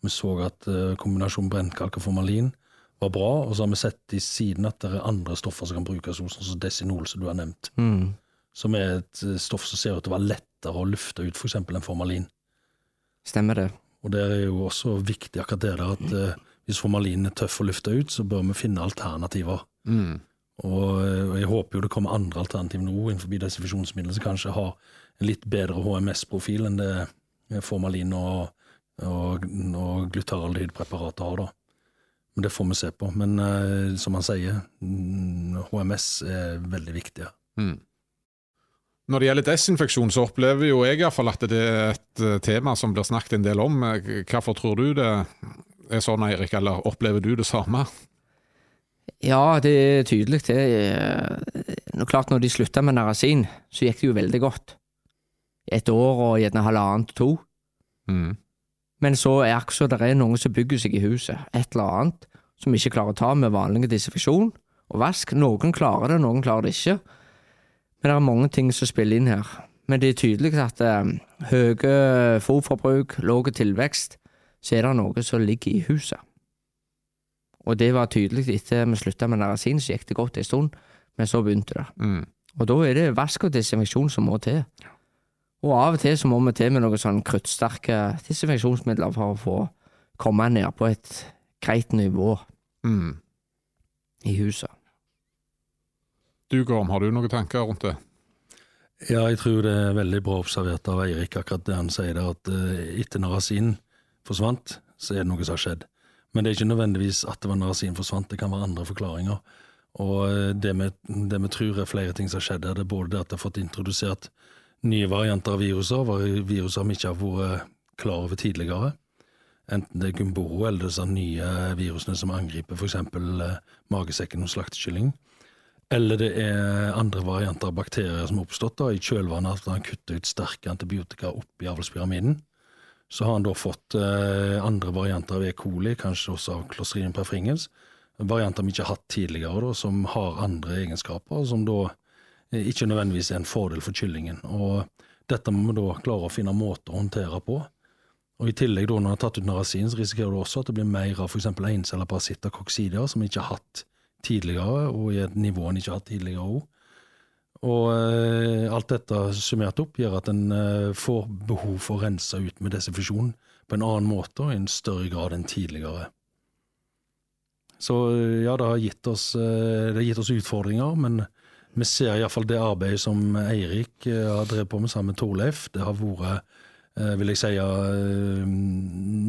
[0.01, 2.49] Vi så at eh, kombinasjonen brennkalk og formalin
[2.99, 5.77] var bra, og så har vi sett i siden at det er andre stoffer som
[5.79, 8.15] kan brukes, sånn som desinol, som du har nevnt, Mm.
[8.53, 11.37] som er et eh, stoff som ser ut til å være lettere å lufte ut,
[11.37, 12.27] for eksempel enn formalin.
[13.27, 13.67] Stemmer det.
[14.03, 17.61] Og det er jo også viktig akkurat det der at eh, hvis formalin er tøff
[17.61, 19.65] å lufte ut, så bør vi finne alternativer.
[19.85, 20.19] mm.
[20.65, 24.53] Og, eh, og jeg håper jo det kommer andre alternativer nå innenfor desinfeksjonsmidler som kanskje
[24.55, 24.71] har
[25.21, 28.49] en litt bedre HMS-profil enn det formalin og,
[29.05, 29.45] og,
[29.77, 31.47] og glutaraldehydpreparatet har, da.
[32.37, 33.09] Men det får vi se på.
[33.17, 37.25] Men uh, som han sier, mm, HMS er veldig viktig.
[37.25, 37.33] Ja.
[37.57, 37.79] Mm.
[39.07, 42.21] Når det gjelder desinfeksjon, så opplever jo jeg i hvert fall at det er et
[42.27, 43.77] eh, tema som blir snakket en del om.
[43.87, 45.07] Eh, Hvorfor tror du det
[45.87, 47.85] er sånn, Eirik, eller opplever du det samme?
[49.23, 50.41] Ja, det er tydelig.
[50.49, 54.75] Det er, klart når de slutta med narasin, så gikk det jo veldig godt.
[55.71, 57.31] Et år og gjerne halvannet to.
[58.11, 58.35] Mm.
[59.03, 61.99] Men så er akkurat så det er noen som bygger seg i huset, et eller
[62.01, 64.49] annet, som ikke klarer å ta med vanlig desinfeksjon
[64.89, 65.33] og vask.
[65.37, 66.97] Noen klarer det, noen klarer det ikke.
[68.01, 69.49] Men det er mange ting som spiller inn her.
[69.87, 71.11] Men det er tydelig at eh,
[71.51, 74.17] høye fôrforbruk, lav tilvekst,
[74.61, 76.19] så er det noe som ligger i huset.
[77.67, 80.75] Og det var tydelig etter vi slutta med narasin, så gikk det godt en stund,
[81.17, 81.85] men så begynte det.
[81.99, 82.25] Mm.
[82.59, 84.63] Og da er det vask og desinfeksjon som må til.
[85.65, 89.39] Og av og til så må vi til med noen sånn kruttsterke desinfeksjonsmidler for å
[89.41, 89.55] få
[90.21, 91.23] komme ned på et
[91.63, 92.37] greit nivå
[92.85, 93.17] Mm.
[94.25, 94.69] i huset.
[96.49, 97.95] Du Gorm, har du noen tanker rundt det?
[99.09, 102.31] Ja, jeg tror det er veldig bra observert av Eirik, akkurat det han sier der,
[102.31, 103.75] at eh, etter narasin
[104.25, 105.83] forsvant, så er det noe som har skjedd.
[106.33, 109.37] Men det er ikke nødvendigvis at det var narasin forsvant, det kan være andre forklaringer.
[110.01, 110.89] Og eh, det vi,
[111.29, 113.29] det vi tror er flere ting som har skjedd her, det er både det at
[113.29, 114.31] det har fått introdusert
[114.85, 116.11] nye varianter av viruser,
[116.45, 118.93] viruser vi ikke har vært klar over tidligere.
[119.67, 122.95] Enten det er gumboro eller disse nye virusene som angriper f.eks.
[123.91, 125.13] magesekken hos slaktekylling.
[125.89, 129.83] eller det er andre varianter av bakterier som har oppstått da, i kjølvannet at han
[129.83, 132.41] kutter ut sterke antibiotika opp i avlspyramiden.
[133.09, 135.53] Så har han da fått eh, andre varianter av E.
[135.55, 137.69] coli, kanskje også av Clostridium perfringens.
[138.19, 141.95] Varianter vi ikke har hatt tidligere, da, som har andre egenskaper, som da eh,
[142.51, 144.39] ikke nødvendigvis er en fordel for kyllingen.
[144.43, 144.85] Og
[145.27, 147.59] dette må vi da klare å finne måter å håndtere på.
[148.37, 150.69] Og I tillegg, da, når du har tatt ut narasin, så risikerer du også at
[150.69, 151.49] det blir mer av f.eks.
[151.49, 153.83] enceller parasitter, koksidier, som vi ikke har hatt
[154.25, 156.65] tidligere, og i et nivå en ikke har hatt tidligere òg.
[157.65, 162.37] Og eh, alt dette summert opp gjør at en eh, får behov for å rense
[162.37, 163.31] ut med desinfusjon
[163.67, 166.11] på en annen måte og i en større grad enn tidligere.
[167.81, 171.23] Så eh, ja, det har gitt oss, eh, det har gitt oss utfordringer, men
[171.73, 175.67] vi ser iallfall det arbeidet som Eirik eh, har drevet på med sammen med Torleif.
[175.73, 176.45] Det har vært,
[176.97, 178.45] eh, vil jeg si, eh,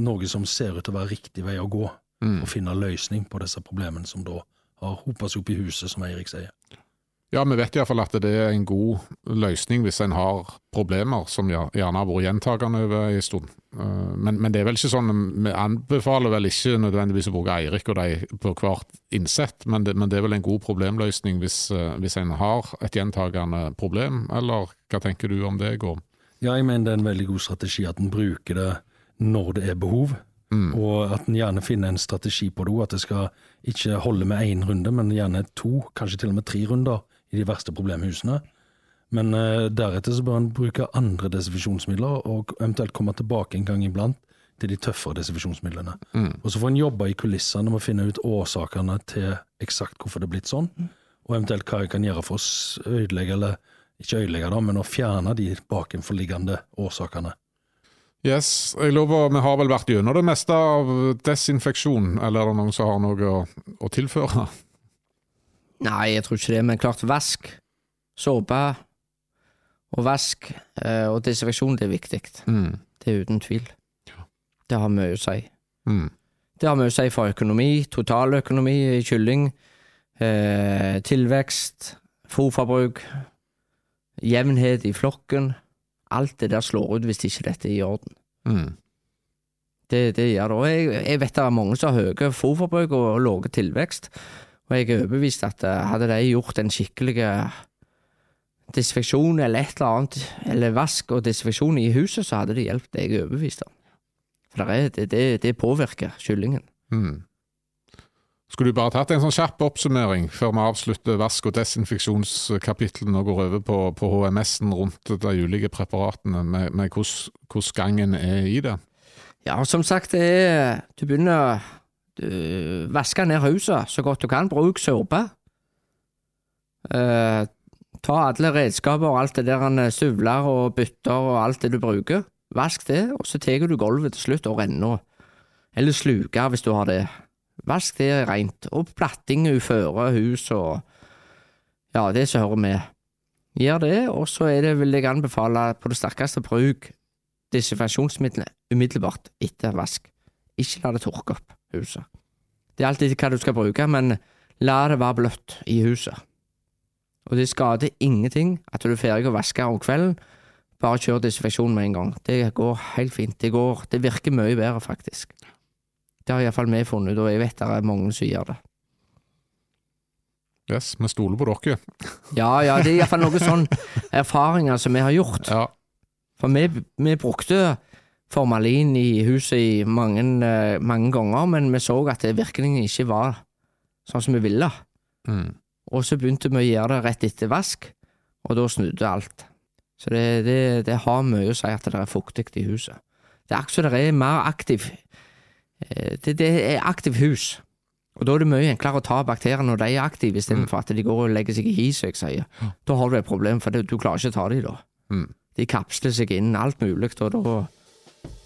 [0.09, 1.89] noe som ser ut til å være riktig vei å gå.
[2.25, 2.43] Mm.
[2.43, 4.41] Og finne løsning på disse problemene som da
[4.83, 6.51] har hopa seg opp i huset, som Eirik sier.
[7.31, 11.51] Ja, vi vet iallfall at det er en god løsning hvis en har problemer som
[11.51, 13.51] gjerne har vært gjentagende over en stund.
[13.77, 15.11] Eh, Men, men det er vel ikke sånn,
[15.45, 19.95] vi anbefaler vel ikke nødvendigvis å bruke Eirik og de på hvert innsett, men det,
[19.95, 24.25] men det er vel en god problemløsning hvis, eh, hvis en har et gjentagende problem,
[24.33, 26.01] eller hva tenker du om det, Gorm?
[26.41, 28.73] Ja, jeg mener det er en veldig god strategi at en bruker det
[29.21, 30.17] når det er behov,
[30.49, 30.71] Mm.
[30.81, 32.83] og at en gjerne finner en strategi på det òg.
[32.87, 33.27] At det skal
[33.69, 37.41] ikke holde med én runde, men gjerne to, kanskje til og med tre runder i
[37.41, 38.41] de verste problemhusene.
[39.15, 43.85] Men uh, deretter så bør en bruke andre desinfeksjonsmidler, og eventuelt komme tilbake en gang
[43.87, 44.19] iblant
[44.61, 45.95] til de tøffere desinfeksjonsmidlene.
[46.13, 46.33] Mm.
[46.43, 50.23] Og så får en jobbe i kulissene med å finne ut årsakene til eksakt hvorfor
[50.23, 50.71] det er blitt sånn,
[51.29, 53.59] og eventuelt hva jeg kan gjøre for å ødelegge, eller
[54.03, 57.35] ikke ødelegge da, men å fjerne de bakenforliggende årsakene.
[58.27, 60.89] Yes, jeg lover, vi har vel vært gjennom det meste av
[61.27, 63.43] desinfeksjon, eller er det noen som har noe å,
[63.79, 64.49] å tilføre?
[65.87, 67.51] Nei, jeg tror ikke det, men klart vask,
[68.19, 68.63] såpe
[69.97, 72.21] og vask eh, og desinfeksjon, det er viktig.
[72.51, 72.77] Mm.
[72.99, 73.69] Det er uten tvil.
[74.69, 75.39] Det har mye å si.
[75.89, 76.09] Mm.
[76.59, 79.49] Det har mye å si for økonomi, totaløkonomi i kylling,
[80.21, 81.95] eh, tilvekst,
[82.29, 83.01] fôrforbruk,
[84.21, 85.55] jevnhet i flokken.
[86.11, 88.13] Alt det der slår ut hvis ikke dette er i orden.
[88.49, 88.77] Mm.
[89.89, 90.59] Det, det gjør det.
[90.59, 94.11] Og jeg, jeg vet det er mange som har høye fôrforbruk og lave tilvekst,
[94.69, 97.17] og jeg er overbevist at eh, hadde de gjort en skikkelig
[98.77, 100.19] desinfeksjon eller et eller annet,
[100.53, 103.01] eller vask og desinfeksjon i huset, så hadde det hjulpet.
[103.01, 103.73] Jeg er overbevist om.
[104.53, 106.63] For det, det, det, det påvirker kyllingen.
[106.93, 107.25] Mm.
[108.49, 113.29] Skulle du bare tatt en sånn kjapp oppsummering før vi avslutter vask- og desinfeksjonskapitlene og
[113.29, 118.63] går over på, på HMS-en rundt de ulike preparatene, med, med hvordan gangen er i
[118.65, 118.79] det?
[119.47, 121.61] Ja, som sagt, det er Du begynner
[122.19, 124.49] du Vaske ned huset så godt du kan.
[124.51, 125.21] Bruk såpe.
[126.89, 127.45] Uh,
[128.03, 131.81] ta alle redskaper og alt det der han støvler og bytter og alt det du
[131.83, 132.27] bruker.
[132.57, 135.03] Vask det, og så tar du gulvet til slutt og renner.
[135.77, 137.03] Eller sluker hvis du har det.
[137.69, 138.71] Vask det rent.
[138.73, 140.81] Og platting uføre hus og
[141.95, 142.81] Ja, det som hører med.
[143.59, 146.91] Gjør det, og så er det, vil jeg anbefale på det sterkeste bruk
[147.53, 150.11] desinfeksjonsmidlene umiddelbart etter vask.
[150.59, 152.05] Ikke la det tørke opp huset.
[152.77, 154.17] Det er alltid hva du skal bruke, men
[154.63, 156.15] la det være bløtt i huset.
[157.29, 160.17] Og det skader ingenting at du er ferdig å vaske om kvelden.
[160.81, 162.15] Bare kjør desinfeksjon med en gang.
[162.25, 163.35] Det går helt fint.
[163.41, 165.35] Det går, det virker mye bedre, faktisk.
[166.23, 168.59] Det har iallfall vi funnet ut, og jeg vet det er mange som gjør det.
[170.69, 171.79] Yes, vi stoler på dere.
[172.37, 173.79] Ja, ja, det er iallfall noen sånne
[174.23, 175.49] erfaringer som vi har gjort.
[175.49, 175.67] Ja.
[176.39, 177.77] For vi, vi brukte
[178.33, 183.45] formalin i huset i mange, eh, mange ganger, men vi så at virkningen ikke var
[184.09, 184.71] sånn som vi ville.
[185.29, 185.55] Mm.
[185.93, 187.89] Og så begynte vi å gjøre det rett etter vask,
[188.49, 189.47] og da snudde alt.
[189.99, 193.01] Så det, det, det har mye å si at det er fuktig i huset.
[193.49, 197.57] Det er akkurat som det er mer aktiv eh, det, det er aktiv hus.
[198.19, 200.93] Og da er det mye enklere å ta bakterier når de er aktive, istedenfor at
[200.95, 202.47] de går og legger seg i hi, som jeg sier.
[202.87, 204.75] Da har du et problem, for du klarer ikke å ta dem da.
[205.15, 205.29] Mm.
[205.59, 207.53] De kapsler seg inn, alt mulig, og da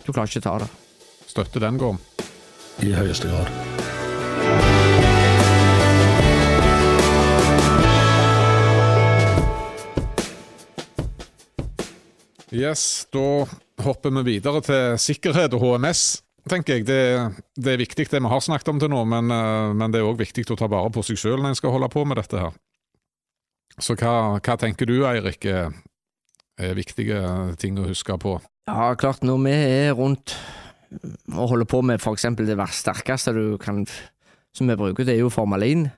[0.02, 0.70] Du klarer ikke å ta det.
[1.30, 2.00] Støtter den, Gorm.
[2.82, 3.50] I høyeste grad.
[12.52, 13.46] Yes, da
[13.80, 16.22] hopper vi videre til sikkerhet og HMS.
[16.50, 16.86] tenker jeg.
[16.86, 17.00] Det,
[17.56, 20.08] det er viktig det vi har snakket om til nå, men, eh, men det er
[20.10, 22.42] òg viktig å ta vare på seg sjøl når en skal holde på med dette
[22.42, 22.52] her.
[23.80, 25.72] Så hva, hva tenker du, Eirik, er,
[26.60, 27.22] er viktige
[27.62, 28.36] ting å huske på?
[28.68, 30.36] Ja, klart, når vi er rundt
[31.32, 33.86] og holder på med for eksempel det sterkeste du kan,
[34.54, 35.88] som vi bruker, det er jo formalin.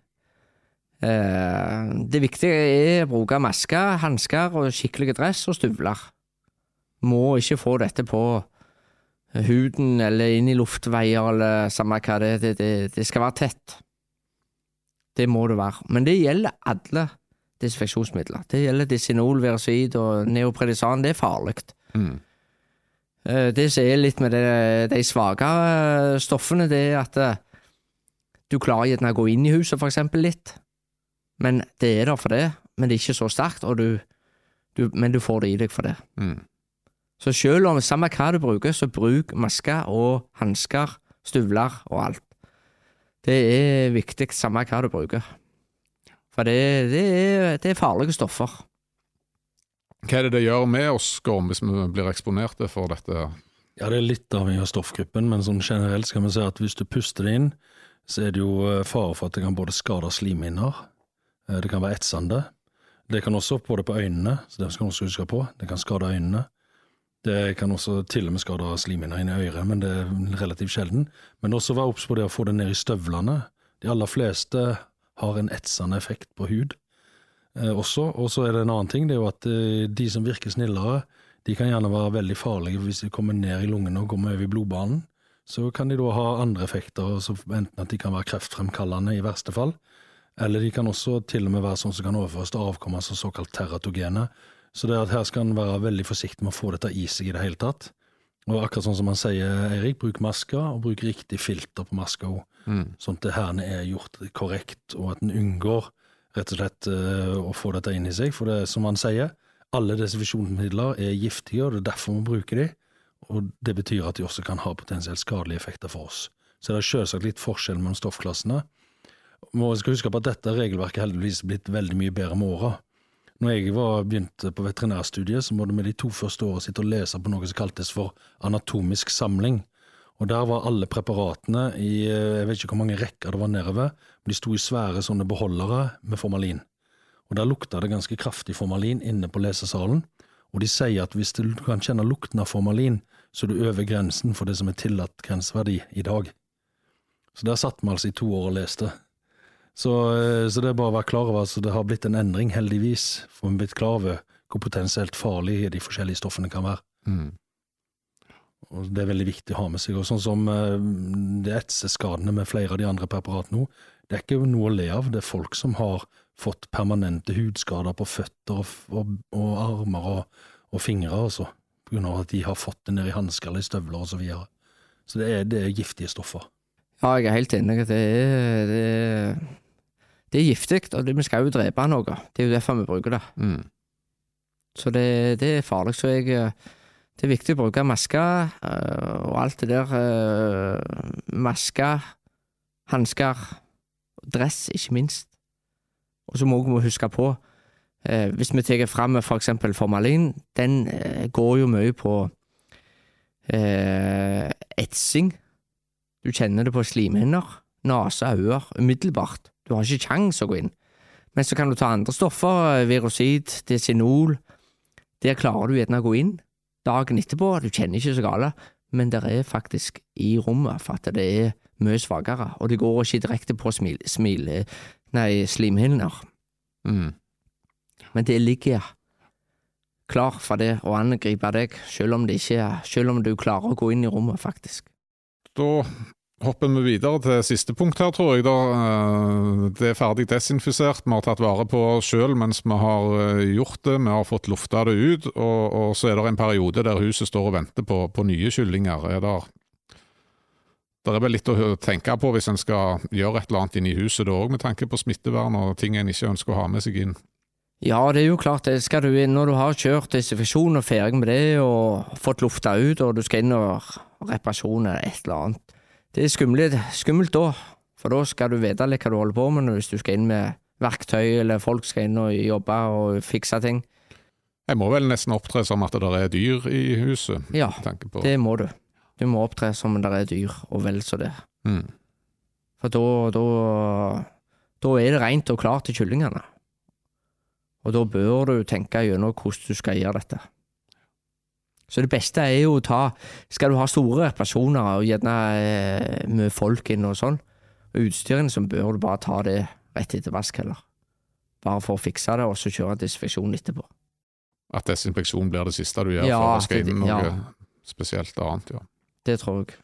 [1.05, 6.07] Eh, det viktige er å bruke masker, hansker og skikkelig dress og støvler.
[7.05, 8.23] Må ikke få dette på
[9.35, 12.43] huden eller inn i luftveier eller samme hva det er.
[12.43, 13.79] Det, det, det skal være tett.
[15.15, 15.85] Det må det være.
[15.95, 17.09] Men det gjelder alle
[17.63, 18.47] desinfeksjonsmidler.
[18.51, 21.05] Det gjelder Disinol, Verosid og Neopredisan.
[21.05, 21.59] Det er farlig.
[21.95, 22.17] Mm.
[23.29, 27.37] Eh, Det som er litt med det, de svake eh, stoffene, det er at eh,
[28.51, 30.57] du klarer gjerne å gå inn i huset, for eksempel, litt.
[31.41, 33.89] Men det er der for det, men det er ikke så sterkt, og du,
[34.77, 35.97] du, men du får det i deg for det.
[36.21, 36.45] Mm.
[37.23, 42.23] Så selv om samme hva du bruker, så bruk masker og hansker, støvler og alt.
[43.25, 45.25] Det er viktig, samme hva du bruker.
[46.35, 48.51] For det, det, er, det er farlige stoffer.
[50.05, 53.29] Hva er det det gjør med oss, Gorm, hvis vi blir eksponerte for dette?
[53.81, 56.77] Ja, det er litt avhengig av stoffgruppen, men sånn generelt skal vi si at hvis
[56.77, 57.47] du puster det inn,
[58.05, 60.77] så er det jo eh, fare for at det kan både skade slimhinner,
[61.49, 62.43] eh, det kan være etsende.
[63.09, 65.41] Det kan også få det på øynene, så det skal man også huske på.
[65.61, 66.45] Det kan skade øynene.
[67.25, 70.77] Det kan også til og med skade slimhinner inn i øret, men det er relativt
[70.77, 71.09] sjelden.
[71.41, 73.41] Men også være obs på det å få det ned i støvlene.
[73.81, 74.65] De aller fleste
[75.25, 76.77] har en etsende effekt på hud
[77.55, 78.09] også.
[78.19, 80.51] Og så er det en annen ting, det er jo at eh, de som virker
[80.51, 81.03] snillere,
[81.45, 84.47] de kan gjerne være veldig farlige hvis de kommer ned i lungene og kommer over
[84.47, 85.03] i blodbanen.
[85.45, 89.25] Så kan de da ha andre effekter, så enten at de kan være kreftfremkallende i
[89.25, 89.75] verste fall,
[90.41, 93.19] eller de kan også til og med være sånn som kan overføres til avkommer som
[93.19, 94.25] såkalt teratogene.
[94.75, 97.05] Så det er at her skal en være veldig forsiktig med å få dette i
[97.07, 97.93] seg i det hele tatt.
[98.49, 102.33] Og akkurat sånn som han sier, Eirik, bruk masker, og bruk riktig filter på maska
[102.33, 102.43] òg.
[102.65, 102.87] Mm.
[103.01, 105.93] Sånn at det her er gjort korrekt, og at en unngår
[106.35, 108.35] rett og slett eh, å få dette inn i seg.
[108.37, 109.35] For det som han sier,
[109.75, 112.69] alle desinfeksjonsmidler er giftige, og det er derfor vi bruker de.
[113.33, 116.29] Og det betyr at de også kan ha potensielt skadelige effekter for oss.
[116.61, 118.63] Så det er selvsagt litt forskjell mellom stoffklassene.
[119.53, 122.73] Vi skal huske på at dette regelverket heldigvis er blitt veldig mye bedre med åra.
[123.43, 126.91] Når jeg var begynte på veterinærstudiet, så måtte vi de to første årene sitte og
[126.93, 128.15] lese på noe som kaltes for
[128.47, 129.63] anatomisk samling.
[130.23, 133.51] Og der var alle preparatene i eh, jeg vet ikke hvor mange rekker det var
[133.51, 133.91] nedover,
[134.23, 136.63] men de sto i svære sånne beholdere med formalin.
[137.31, 140.05] Og der lukta det ganske kraftig formalin inne på lesesalen.
[140.55, 143.01] Og de sier at hvis du kan kjenne lukten av formalin,
[143.35, 146.31] så er du over grensen for det som er tillatt grenseverdi i dag.
[147.35, 148.93] Så der satt vi altså i to år og leste.
[149.75, 152.15] Så, eh, så det er bare å være klar over at det har blitt en
[152.15, 153.27] endring, heldigvis.
[153.27, 154.21] For vi er blitt klar over
[154.53, 156.85] hvor potensielt farlige de forskjellige stoffene kan være.
[157.11, 157.33] Mm.
[158.71, 159.99] Og Det er veldig viktig å ha med seg.
[160.01, 160.77] Og sånn som eh,
[161.45, 163.69] det etseskadene med flere av de andre preparatene nå,
[164.09, 165.11] det er ikke noe å le av.
[165.13, 166.05] Det er folk som har
[166.39, 170.41] fått permanente hudskader på føtter og, og, og armer og,
[170.75, 171.49] og fingre, altså.
[171.85, 174.09] På grunn av at de har fått det ned i hansker eller i støvler og
[174.11, 174.47] Så, videre.
[175.07, 176.47] så det er, det er giftige stoffer.
[177.03, 177.85] Ja, jeg er helt enig.
[177.89, 179.37] Det er, det er,
[180.33, 182.19] det er giftig, og det, vi skal jo drepe noe.
[182.33, 183.21] Det er jo derfor vi bruker det.
[183.37, 183.61] Mm.
[184.79, 185.95] Så det, det er farlig.
[185.99, 186.73] Så jeg eh,
[187.15, 189.93] Det er viktig å bruke masker eh, og alt det der.
[189.95, 192.03] eh, Masker,
[192.91, 193.43] hansker,
[194.35, 195.29] dress, ikke minst.
[196.27, 197.29] Og så må vi huske på,
[198.09, 200.89] eh, hvis vi tar fram for eksempel formalin, den
[201.33, 202.17] går jo mye på
[204.81, 205.35] etsing.
[206.25, 209.53] Du kjenner det på slimhinner, nese, øyne, umiddelbart.
[209.69, 210.71] Du har ikke kjangs å gå inn.
[211.37, 214.39] Men så kan du ta andre stoffer, virusid, desinol.
[215.23, 216.41] Der klarer du gjerne å gå inn
[216.87, 218.51] dagen etterpå, du kjenner ikke så gale,
[218.95, 223.03] men det er faktisk i rommet for at det er mye svakere, og det går
[223.03, 224.51] ikke direkte på smil, smil,
[225.17, 226.21] nei, slimhinner.
[226.87, 227.15] Mm.
[228.15, 228.95] Men det ligger
[230.11, 233.79] klar for det å angripe deg, selv om, det ikke, selv om du klarer å
[233.79, 234.87] gå inn i rommet, faktisk.
[235.55, 235.85] Da
[236.47, 238.45] hopper vi videre til siste punkt her, tror jeg.
[238.47, 241.05] Da, eh, det er ferdig desinfisert.
[241.05, 243.99] Vi har tatt vare på oss sjøl mens vi har eh, gjort det.
[243.99, 245.29] Vi har fått lufta det ut.
[245.35, 248.53] Og, og så er det en periode der huset står og venter på, på nye
[248.55, 249.09] kyllinger.
[249.17, 249.47] Er der,
[251.05, 253.93] det er vel litt å tenke på hvis en skal gjøre et eller annet inne
[253.93, 256.69] i huset da òg, med tanke på smittevern og ting en ikke ønsker å ha
[256.73, 257.17] med seg inn.
[257.85, 258.79] Ja, det er jo klart det.
[258.81, 262.79] Skal du inn når du har kjørt desinfeksjon og ferdig med det, og fått lufta
[262.81, 263.85] ut, og du skal inn og
[264.25, 265.74] reparasjon eller et eller annet.
[266.15, 267.49] Det er skummelt, skummelt da,
[267.99, 270.29] for da skal du vite litt hva du holder på med hvis du skal inn
[270.29, 273.81] med verktøy, eller folk skal inn og jobbe og fikse ting.
[274.71, 277.43] Jeg må vel nesten opptre som at det er dyr i huset.
[277.53, 277.73] Ja,
[278.23, 278.69] det må du.
[279.19, 281.33] Du må opptre som om det er dyr, og vel så det.
[281.67, 281.85] Mm.
[282.83, 283.05] For da,
[283.35, 283.45] da,
[284.87, 286.43] da er det rent og klart til kyllingene.
[287.85, 290.41] Og da bør du tenke gjennom hvordan du skal gjøre dette.
[291.95, 293.05] Så det beste er jo å ta
[293.55, 297.39] Skal du ha store reparasjoner og gjerne eh, med folk inn og sånn,
[297.95, 299.61] og utstyrene, så bør du bare ta det
[299.95, 300.81] rett etter vask heller.
[301.63, 303.85] Bare for å fikse det, og så kjøre desinfeksjon etterpå.
[304.75, 307.33] At desinfeksjon blir det siste du gjør Ja, for å vaske inn noe ja.
[307.87, 308.75] spesielt annet.
[308.75, 308.83] ja.
[309.25, 309.79] Det tror jeg.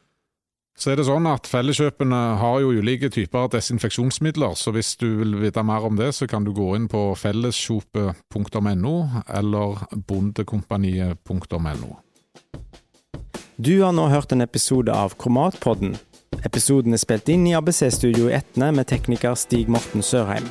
[0.80, 5.34] Så er det sånn at Felleskjøpene har jo ulike typer desinfeksjonsmidler, så hvis du vil
[5.42, 8.94] vite mer om det, så kan du gå inn på felleskjopet.no
[9.28, 11.90] eller bondekompaniet.no.
[13.60, 15.98] Du har nå hørt en episode av Kromatpodden.
[16.48, 20.48] Episoden er spilt inn i ABC-studio i Etne med tekniker Stig Morten Sørheim.